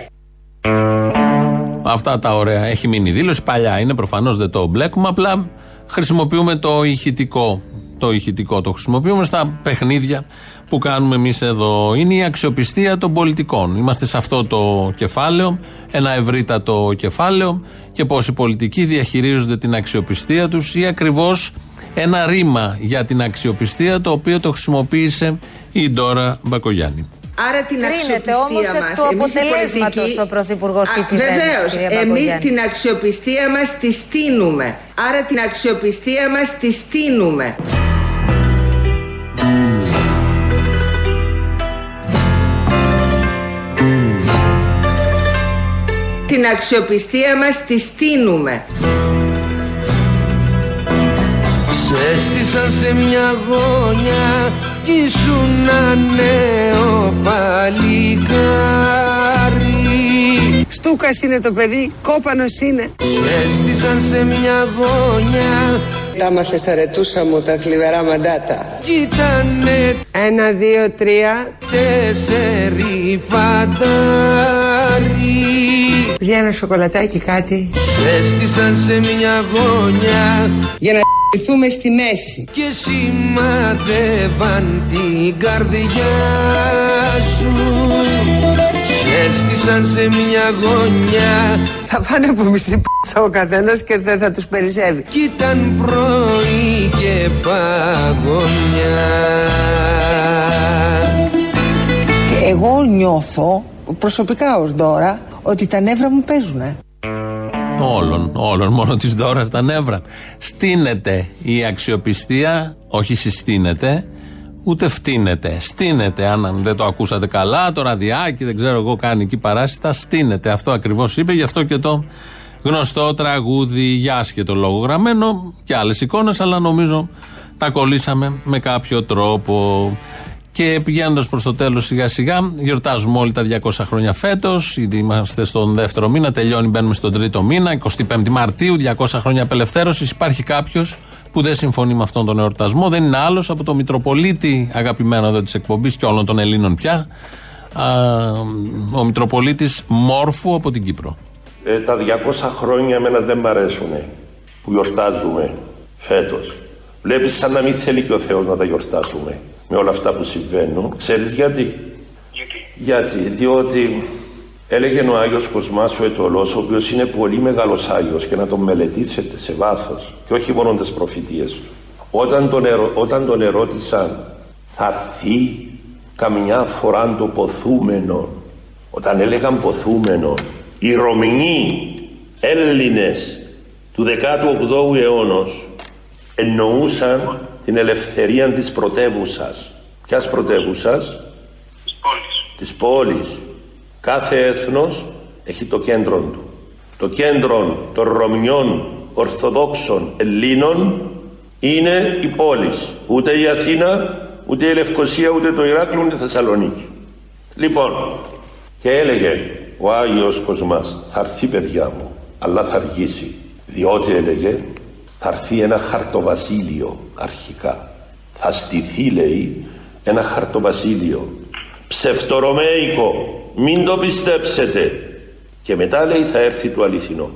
[1.82, 2.64] Αυτά τα ωραία.
[2.64, 3.78] Έχει μείνει η δήλωση παλιά.
[3.78, 5.08] Είναι προφανώς δεν το μπλέκουμε.
[5.08, 5.48] Απλά
[5.86, 7.62] χρησιμοποιούμε το ηχητικό.
[8.02, 10.24] Το ηχητικό το χρησιμοποιούμε στα παιχνίδια
[10.68, 11.94] που κάνουμε εμείς εδώ.
[11.94, 13.76] Είναι η αξιοπιστία των πολιτικών.
[13.76, 15.58] Είμαστε σε αυτό το κεφάλαιο,
[15.90, 21.52] ένα ευρύτατο κεφάλαιο και πώς οι πολιτικοί διαχειρίζονται την αξιοπιστία τους ή ακριβώς
[21.94, 25.38] ένα ρήμα για την αξιοπιστία το οποίο το χρησιμοποίησε
[25.72, 27.08] η Ντόρα Μπακογιάννη.
[27.48, 31.00] Άρα την Κρίνεται αξιοπιστία όμως εκ μας, του εμείς οι αποτελέσματος πολιτικοί- ο Πρωθυπουργός και
[31.00, 32.44] η Α, κυβέρνηση, Βεβαίως, κυρία εμείς Μπακογιάννη.
[32.48, 34.76] την αξιοπιστία μας τη στείνουμε.
[35.08, 37.56] Άρα την αξιοπιστία μας τη στείνουμε.
[46.26, 48.64] Την αξιοπιστία μας τη στείνουμε.
[51.96, 54.52] Σε έστησαν σε μια γωνιά
[54.84, 57.90] κι ήσουν ένα νέο παλικάρι
[60.68, 62.82] Στούκας είναι το παιδί, κόπανος είναι.
[62.82, 63.06] Σε
[63.48, 65.80] έστησαν σε μια γωνιά
[66.18, 68.78] Τα μάθες αρετούσα μου τα θλιβερά μαντάτα.
[68.82, 71.52] κι ήτανε Ένα, δύο, τρία.
[71.70, 74.62] τέσσερι φαντάρι
[76.22, 77.70] Βγει ένα σοκολατάκι κάτι.
[77.74, 81.00] Σε έστησαν σε μια γωνιά Για να
[81.36, 82.44] ηθούμε στη μέση.
[82.52, 86.14] και σημάδευαν την καρδιά
[87.38, 87.52] σου
[88.86, 94.30] Σε έστησαν σε μια γωνιά Θα πάνε από μισή πίτσα ο καθένας και δεν θα
[94.30, 95.04] τους περισσεύει.
[95.08, 99.08] κι ήταν πρωί και παγωνιά
[102.28, 103.64] Και εγώ νιώθω,
[103.98, 106.76] προσωπικά ως Ντόρα, ότι τα νεύρα μου παίζουνε.
[107.80, 110.00] Όλων, όλων, μόνο της δώρα τα νεύρα.
[110.38, 114.06] Στείνεται η αξιοπιστία, όχι συστήνεται,
[114.64, 115.56] ούτε φτύνεται.
[115.60, 119.92] Στείνεται, αν δεν το ακούσατε καλά, το ραδιάκι, δεν ξέρω εγώ, κάνει εκεί παράσιτα.
[119.92, 120.50] Στείνεται.
[120.50, 122.04] Αυτό ακριβώς είπε, γι' αυτό και το
[122.62, 127.08] γνωστό τραγούδι για άσχετο λόγο γραμμένο και άλλες εικόνες, αλλά νομίζω
[127.56, 129.96] τα κολλήσαμε με κάποιο τρόπο.
[130.52, 134.76] Και πηγαίνοντας προς το τέλος σιγά σιγά, γιορτάζουμε όλοι τα 200 χρόνια φέτος.
[134.76, 137.72] Ήδη είμαστε στον δεύτερο μήνα, τελειώνει, μπαίνουμε στον τρίτο μήνα.
[137.72, 140.10] 25 Μαρτίου, 200 χρόνια απελευθέρωσης.
[140.10, 140.96] Υπάρχει κάποιος
[141.32, 142.88] που δεν συμφωνεί με αυτόν τον εορτασμό.
[142.88, 147.06] Δεν είναι άλλος από το Μητροπολίτη, αγαπημένο εδώ της εκπομπής και όλων των Ελλήνων πια.
[147.72, 147.86] Α,
[148.92, 151.16] ο Μητροπολίτης Μόρφου από την Κύπρο.
[151.64, 153.88] Ε, τα 200 χρόνια εμένα δεν μ' αρέσουν
[154.62, 155.54] που γιορτάζουμε
[155.96, 156.52] φέτος.
[157.02, 159.38] Βλέπεις σαν να μην θέλει και ο Θεός να τα γιορτάσουμε
[159.72, 160.94] με όλα αυτά που συμβαίνουν.
[160.96, 161.74] Ξέρεις γιατί;
[162.74, 164.02] Γιατί; Διότι
[164.68, 168.60] έλεγε ο Άγιος Κοσμάς ο Ετωλός, ο οποίος είναι πολύ μεγάλος Άγιος και να τον
[168.60, 171.60] μελετήσετε σε βάθος και όχι μόνο τις προφητείες του.
[172.10, 174.24] Όταν τον, ερω- όταν τον ερώτησαν
[174.66, 175.66] θα έρθει
[176.16, 178.28] καμιά φορά το ποθούμενο
[178.90, 180.34] όταν έλεγαν ποθούμενο
[180.78, 181.94] οι Ρωμινοί
[182.40, 183.40] Έλληνες
[183.94, 185.46] του 18ου αιώνα
[186.34, 189.72] εννοούσαν την ελευθερία της πρωτεύουσας.
[190.06, 191.20] Ποιας πρωτεύουσας;
[192.56, 193.26] Της πόλης.
[194.00, 195.04] Κάθε έθνος
[195.44, 196.42] έχει το κέντρο του.
[196.98, 201.00] Το κέντρο των Ρωμιών Ορθοδόξων Ελλήνων
[201.60, 202.94] είναι η πόλης.
[203.06, 206.88] Ούτε η Αθήνα, ούτε η Λευκοσία, ούτε το Ηράκλειο, ούτε η Θεσσαλονίκη.
[207.54, 207.92] Λοιπόν,
[208.80, 213.34] και έλεγε ο Άγιος Κοσμάς, θα έρθει παιδιά μου, αλλά θα αργήσει.
[213.66, 214.58] Διότι έλεγε,
[215.24, 217.90] θα έρθει ένα χαρτοβασίλειο αρχικά.
[218.32, 219.64] Θα στηθεί, λέει,
[220.04, 221.28] ένα χαρτοβασίλειο.
[221.88, 223.12] Ψευτορωμαϊκό,
[223.56, 224.92] μην το πιστέψετε.
[225.62, 227.30] Και μετά λέει θα έρθει το αληθινό.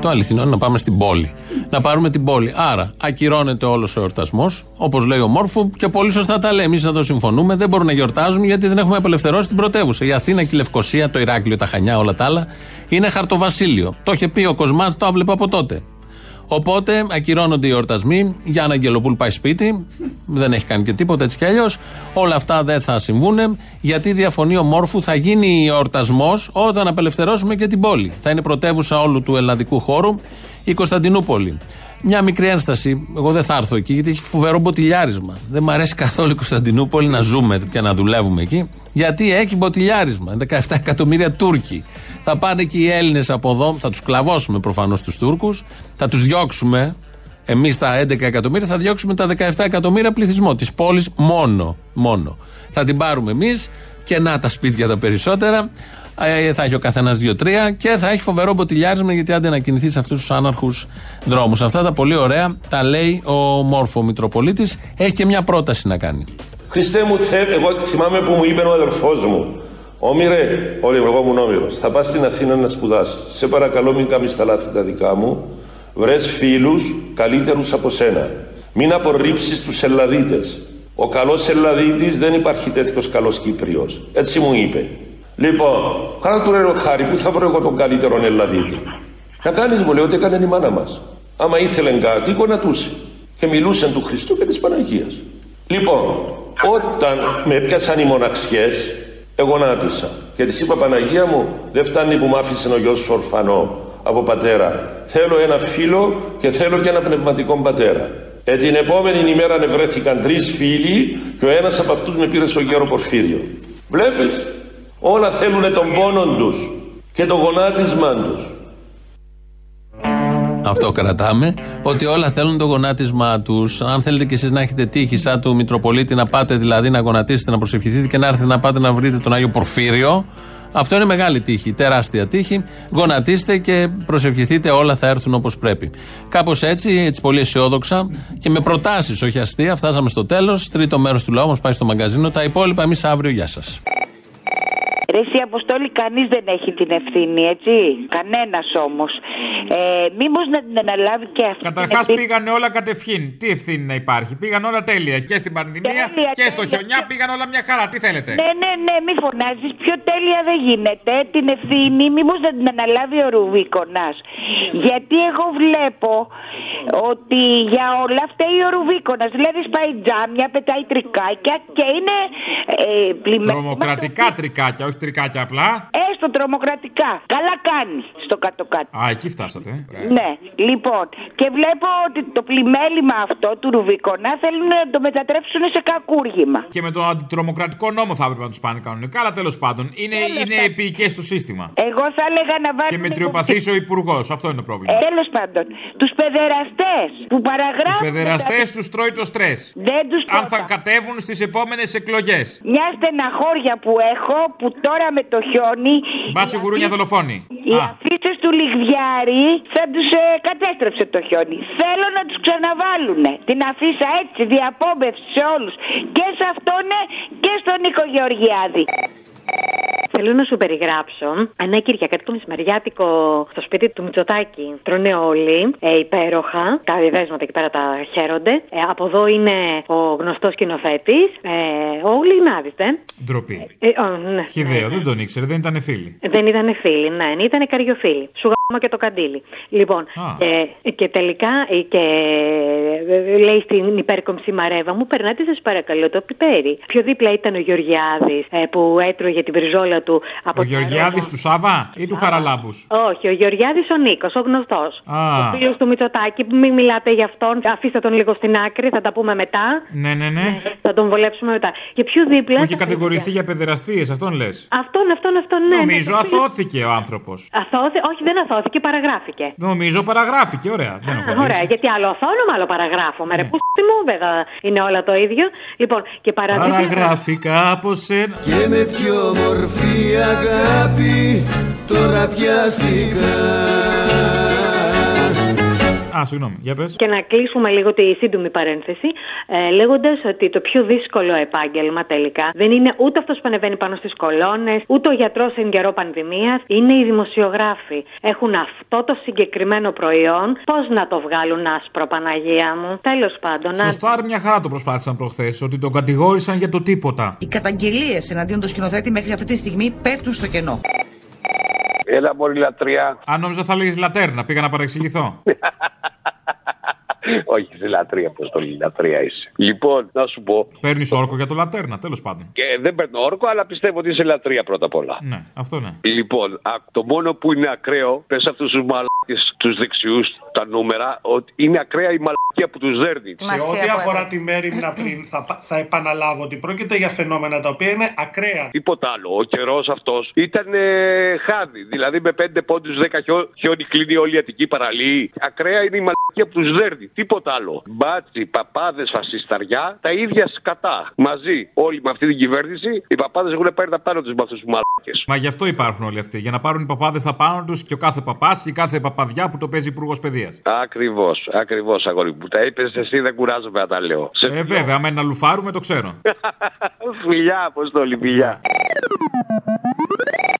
[0.00, 1.32] Το αληθινό είναι να πάμε στην πόλη.
[1.70, 2.52] Να πάρουμε την πόλη.
[2.56, 6.64] Άρα, ακυρώνεται όλος ο εορτασμός, όπως λέει ο Μόρφου, και πολύ σωστά τα λέει.
[6.64, 7.56] Εμείς εδώ συμφωνούμε.
[7.56, 10.04] Δεν μπορούμε να γιορτάζουμε γιατί δεν έχουμε απελευθερώσει την πρωτεύουσα.
[10.04, 12.46] Η Αθήνα και η Λευκοσία, το Ηράκλειο, τα Χανιά, όλα τα άλλα
[12.88, 13.94] είναι χαρτοβασίλειο.
[14.02, 15.82] Το είχε πει ο Κοσμάς, το έβλεπε από τότε.
[16.54, 18.36] Οπότε ακυρώνονται οι εορτασμοί.
[18.44, 19.86] Γιάννα Αγγελοπούλ πάει σπίτι.
[20.26, 21.78] Δεν έχει κάνει και τίποτα έτσι κι αλλιώς.
[22.14, 23.58] Όλα αυτά δεν θα συμβούν.
[23.80, 28.12] Γιατί διαφωνεί ο Μόρφου, θα γίνει εορτασμός όταν απελευθερώσουμε και την πόλη.
[28.20, 30.20] Θα είναι πρωτεύουσα όλου του ελλαδικού χώρου
[30.64, 31.58] η Κωνσταντινούπολη.
[32.02, 33.08] Μια μικρή ένσταση.
[33.16, 35.38] Εγώ δεν θα έρθω εκεί γιατί έχει φοβερό μποτιλιάρισμα.
[35.50, 38.68] Δεν μου αρέσει καθόλου η Κωνσταντινούπολη να ζούμε και να δουλεύουμε εκεί.
[38.92, 40.36] Γιατί έχει μποτιλιάρισμα.
[40.48, 41.84] 17 εκατομμύρια Τούρκοι.
[42.24, 45.64] Θα πάνε και οι Έλληνες από εδώ, θα τους κλαβώσουμε προφανώς τους Τούρκους,
[45.96, 46.96] θα τους διώξουμε.
[47.44, 51.76] Εμείς τα 11 εκατομμύρια θα διώξουμε τα 17 εκατομμύρια πληθυσμό της πόλης μόνο.
[51.92, 52.38] μόνο.
[52.70, 53.70] Θα την πάρουμε εμείς
[54.04, 55.70] και να τα σπίτια τα περισσότερα.
[56.20, 59.92] Ε, θα έχει ο καθένας δύο-τρία και θα έχει φοβερό μποτιλιάρισμα γιατί άντε να κινηθείς
[59.92, 60.86] σε αυτούς τους άναρχους
[61.24, 61.62] δρόμους.
[61.62, 64.78] Αυτά τα πολύ ωραία τα λέει ο Μόρφο Μητροπολίτης.
[64.96, 66.24] Έχει και μια πρόταση να κάνει.
[66.68, 69.60] Χριστέ μου, θε, εγώ θυμάμαι που μου είπε ο αδερφός μου,
[70.04, 73.18] Όμηρε, όλοι εγώ ήμουν όμηρος, θα πας στην Αθήνα να σπουδάσεις.
[73.32, 75.44] Σε παρακαλώ μην κάνεις τα λάθη τα δικά μου,
[75.94, 78.30] Βρες φίλους καλύτερους από σένα.
[78.72, 80.60] Μην απορρίψεις τους Ελλαδίτες.
[80.94, 84.02] Ο καλός Ελλαδίτης δεν υπάρχει τέτοιος καλός Κύπριος.
[84.12, 84.86] Έτσι μου είπε.
[85.36, 85.82] Λοιπόν,
[86.20, 88.82] κάνα του ρε χάρη, πού θα βρω εγώ τον καλύτερο Ελλαδίτη.
[89.44, 91.00] Να κάνεις μου λέει ότι έκανε η μάνα μας.
[91.36, 92.90] Άμα ήθελε κάτι, γονατούσε.
[93.38, 95.14] Και μιλούσε του Χριστού και της Παναγίας.
[95.66, 96.04] Λοιπόν,
[96.74, 98.92] όταν με έπιασαν οι μοναξιές,
[99.34, 100.10] εγωνάτισα.
[100.36, 104.22] Και της είπα Παναγία μου, δεν φτάνει που μ' άφησε ο γιος σου ορφανό από
[104.22, 105.02] πατέρα.
[105.06, 108.10] Θέλω ένα φίλο και θέλω και ένα πνευματικό πατέρα.
[108.44, 112.60] Ε, την επόμενη ημέρα βρέθηκαν τρεις φίλοι και ο ένας από αυτούς με πήρε στο
[112.60, 113.40] γέρο Πορφύριο.
[113.88, 114.46] Βλέπεις,
[115.00, 116.70] όλα θέλουν τον πόνο τους
[117.12, 118.51] και το γονάτισμά τους.
[120.64, 121.54] Αυτό κρατάμε.
[121.82, 123.80] Ότι όλα θέλουν το γονάτισμά τους.
[123.80, 127.50] Αν θέλετε κι εσείς να έχετε τύχη, σαν του Μητροπολίτη, να πάτε δηλαδή να γονατίσετε,
[127.50, 130.24] να προσευχηθείτε και να έρθετε να πάτε να βρείτε τον Άγιο Πορφύριο.
[130.72, 132.64] Αυτό είναι μεγάλη τύχη, τεράστια τύχη.
[132.92, 135.90] Γονατίστε και προσευχηθείτε, όλα θα έρθουν όπως πρέπει.
[136.28, 138.08] Κάπως έτσι, έτσι πολύ αισιόδοξα
[138.38, 140.68] και με προτάσεις, όχι αστεία, φτάσαμε στο τέλος.
[140.68, 142.30] Τρίτο μέρος του λαού μας πάει στο μαγκαζίνο.
[142.30, 143.30] Τα υπόλοιπα εμείς αύριο.
[143.30, 143.80] Γεια σας.
[145.12, 147.72] Ρε εσύ Αποστόλη κανείς δεν έχει την ευθύνη έτσι;
[148.16, 149.12] Κανένας όμως
[149.78, 152.18] ε, Μήπως να την αναλάβει και αυτή Καταρχάς την ευθύνη.
[152.20, 153.38] πήγανε όλα κατευχήν.
[153.38, 155.18] Τι ευθύνη να υπάρχει; Πήγαν όλα τέλεια.
[155.28, 156.70] Και στην πανδημία Τέλεια, και στο τέλεια.
[156.78, 157.84] χιονιά πήγαν όλα μια χαρά.
[157.92, 159.70] Τι θέλετε; Ναι, ναι, ναι, μη φωνάζεις.
[159.84, 161.12] Πιο τέλεια δεν γίνεται.
[161.34, 164.14] Την ευθύνη, μήπως να την αναλάβει ο Ρουβίκονας.
[164.86, 166.12] Γιατί εγώ βλέπω
[167.10, 167.40] ότι
[167.74, 169.30] για όλα φταίει ο Ρουβίκονας.
[169.38, 172.16] Δηλαδή σπάει τζάμια, πετάει τρικάκια και είναι
[172.84, 173.52] ε, πλημμένα.
[173.52, 175.68] Τρομοκρατικά τρικάκια, όχι τρικάκια απλά.
[176.10, 177.10] Έστω τρομοκρατικά.
[177.34, 178.88] Καλά κάνει στο κάτω-κάτω.
[179.00, 179.70] Α, εκεί φτάσατε.
[179.94, 180.12] ε.
[180.18, 180.28] Ναι,
[180.68, 181.04] λοιπόν.
[181.38, 186.60] Και βλέπω ότι το πλημέλημα αυτό του Ρουβίκονα θέλουν να το μετατρέψουν σε κακούργημα.
[186.74, 189.20] Και με τον αντιτρομοκρατικό νόμο θα έπρεπε να τους πάνε κανονικά.
[189.20, 191.64] Αλλά τέλος πάντων είναι, είναι επίοικε στο σύστημα.
[191.74, 192.88] Εγώ θα έλεγα να βάλουν.
[192.94, 194.30] Και μετριοπαθή ο υπουργός.
[194.30, 194.92] Αυτό είναι το πρόβλημα.
[195.08, 195.64] Τέλος πάντων,
[195.96, 198.00] τους παιδεραστές που Τους παραγράφουν.
[198.06, 199.72] παιδεραστέ τους τρώει το στρες.
[199.76, 202.60] Δεν τους Αν θα κατέβουν στις επόμενες εκλογές.
[202.64, 205.96] Μια στεναχώρια που έχω που τώρα με το χιόνι.
[206.34, 207.36] Μπάτσο γουρούνια δολοφόνη.
[207.68, 210.08] Οι Α, αφήσει του Λιγδιάρη θα τους
[210.48, 211.58] κατέστρεψε το χιόνι.
[211.80, 213.24] Θέλω να τους ξαναβάλουν.
[213.48, 215.74] Την αφήσα έτσι, διαπόμπευση σε όλους.
[216.16, 216.86] Και σε αυτόν
[217.44, 218.84] και στον Νίκο Γεωργιάδη.
[220.14, 223.06] Θέλω να σου περιγράψω ένα Κυριακάτικο μεσημεριάτικο
[223.50, 224.74] στο σπίτι του Μητσοτάκη.
[224.82, 226.80] Τρώνε όλοι ε, υπέροχα.
[226.84, 228.50] Τα διδέσματα εκεί πέρα τα χαίρονται.
[228.50, 231.28] Ε, από εδώ είναι ο γνωστός σκηνοθέτης.
[231.42, 231.50] Ε,
[232.08, 232.84] ο Λιγνάδη, ε.
[233.24, 233.68] ντροπή.
[233.78, 234.44] Ε, ο, ναι.
[234.44, 236.18] Χιδαίο, δεν τον ήξερε, δεν ήταν φίλοι.
[236.20, 238.28] Δεν ήταν φίλοι, ναι, ήταν καριοφίλοι.
[238.38, 239.42] Σου γάμο και το καντήλι.
[239.68, 240.44] Λοιπόν, Α.
[240.82, 242.02] ε, και τελικά ε, και
[243.08, 246.78] ε, λέει στην υπέρκομψη Μαρέβα μου, περνάτε σας παρακαλώ το πιπέρι.
[246.86, 251.30] Πιο δίπλα ήταν ο Γεωργιάδης που έτρωγε την πριζόλα του από Ο τα Γεωργιάδης ρόγα.
[251.30, 255.02] του Σάβα ή του Χαραλάμπους; Όχι, ο Γιωργιάδη ο Νίκος, ο γνωστός.
[255.06, 255.20] Α.
[255.38, 257.54] Ο φίλος του Μητσοτάκη, που μην μιλάτε για αυτόν.
[257.74, 259.66] Αφήστε τον λίγο στην άκρη, θα τα πούμε μετά.
[260.02, 260.62] Ναι, ναι, ναι.
[260.82, 261.70] Θα τον βολέψουμε μετά.
[261.96, 262.56] Και πιο δίπλα.
[262.58, 263.32] Που είχε τα κατηγορηθεί παιδιά.
[263.32, 264.68] για παιδεραστίες, αυτόν λες.
[264.82, 265.76] Αυτόν, αυτόν, αυτόν, ναι.
[265.76, 267.48] Νομίζω ναι, το φίλο- αθώθηκε ο άνθρωπος.
[267.62, 269.46] Αθώθη, όχι, δεν αθώθηκε, παραγράφηκε.
[269.56, 270.94] Νομίζω παραγράφηκε, ωραία.
[271.04, 271.44] Δεν έχω Α, κολλήσει.
[271.44, 273.34] ωραία, γιατί άλλο αθώνομαι, άλλο παραγράφομαι.
[273.36, 273.42] Ναι.
[273.42, 274.34] Ρε, πού στη μου, βέβαια,
[274.66, 275.44] είναι όλα το ίδιο.
[275.76, 276.74] Λοιπόν, και παραδείγμα.
[276.74, 278.34] Παραγράφηκα από σένα.
[278.48, 279.91] Και με πιο μορφή
[280.30, 281.42] αγάπη
[281.86, 283.38] τώρα πιαστικά
[286.18, 286.96] Α, συγγνώμη, για πες.
[286.96, 289.08] Και να κλείσουμε λίγο τη σύντομη παρένθεση,
[289.46, 293.96] ε, λέγοντας ότι το πιο δύσκολο επάγγελμα τελικά δεν είναι ούτε αυτός που ανεβαίνει πάνω
[293.96, 298.04] στις κολόνες, ούτε ο γιατρός εν καιρό πανδημίας, είναι οι δημοσιογράφοι.
[298.20, 300.46] Έχουν αυτό το συγκεκριμένο προϊόν.
[300.64, 302.98] Πώς να το βγάλουν άσπρο, Παναγία μου.
[303.00, 305.62] Τέλος πάντων, να- Σωστά, ρε, μια χαρά το προσπάθησαν προχθές.
[305.62, 307.36] Ότι τον κατηγόρησαν για το τίποτα.
[307.40, 310.80] Οι καταγγελίες εναντίον του σκηνοθέτη μέχρι αυτή τη στιγμή πέφτουν στο κενό.
[312.04, 313.18] Έλα, μόλι λατρεία.
[313.26, 315.42] Αν νόμιζα θα λέγεις λατέρνα, πήγα να παρεξηγηθώ.
[317.44, 319.52] Όχι, σε λατρεία, πώ το λέει, λατρεία είσαι.
[319.56, 320.68] Λοιπόν, να σου πω.
[320.80, 322.46] Παίρνεις όρκο για το λατέρνα, τέλος πάντων.
[322.52, 325.18] Και δεν παίρνω όρκο, αλλά πιστεύω ότι είσαι λατρεία πρώτα απ' όλα.
[325.22, 325.90] Ναι, αυτό ναι.
[326.00, 331.18] Λοιπόν, α, το μόνο που είναι ακραίο, πες αυτούς τους μαλάκες, τους δεξιούς, τα νούμερα,
[331.22, 333.34] ότι είναι ακραία η μαλακία που τους δέρνει.
[333.36, 337.68] Σε ό,τι αφορά τη μέρημνα πριν, θα, πα- θα επαναλάβω ότι πρόκειται για φαινόμενα τα
[337.68, 338.68] οποία είναι ακραία.
[338.70, 339.36] Τίποτα άλλο.
[339.36, 341.82] Ο καιρός αυτός ήταν ε, χάδι.
[341.84, 345.28] Δηλαδή με 5 πόντους 10 χιό, χιόνι κλείνει όλη η Αττική παραλία.
[345.40, 347.06] Ακραία είναι η μαλακία που τους δέρνει.
[347.06, 347.82] Τίποτα άλλο.
[347.86, 351.12] Μπάτσι, παπάδες, φασισταριά, τα ίδια σκατά.
[351.16, 351.68] Μαζί.
[351.74, 354.68] Όλοι με αυτή την κυβέρνηση, οι παπάδες έχουν πάρει τα πάνω τους με αυτούς τους
[354.68, 355.24] μαλακίε.
[355.26, 356.38] Μα γι' αυτό υπάρχουν όλοι αυτοί.
[356.38, 359.00] Για να πάρουν οι παπάδες τα πάνω τους και ο κάθε παπάς και η κάθε
[359.00, 360.60] παπαδιά που το παίζει υπουργός παιδείας.
[360.82, 362.48] Ακριβώς, ακριβώς αγόρι μου.
[362.48, 364.30] Τα είπες εσύ, δεν κουράζομαι να τα λέω.
[364.32, 366.14] Σε Ε, βέβαια, άμα είναι να λουφάρουμε, το ξέρω.
[367.28, 368.60] φιλιά, αποστόλη, φιλιά.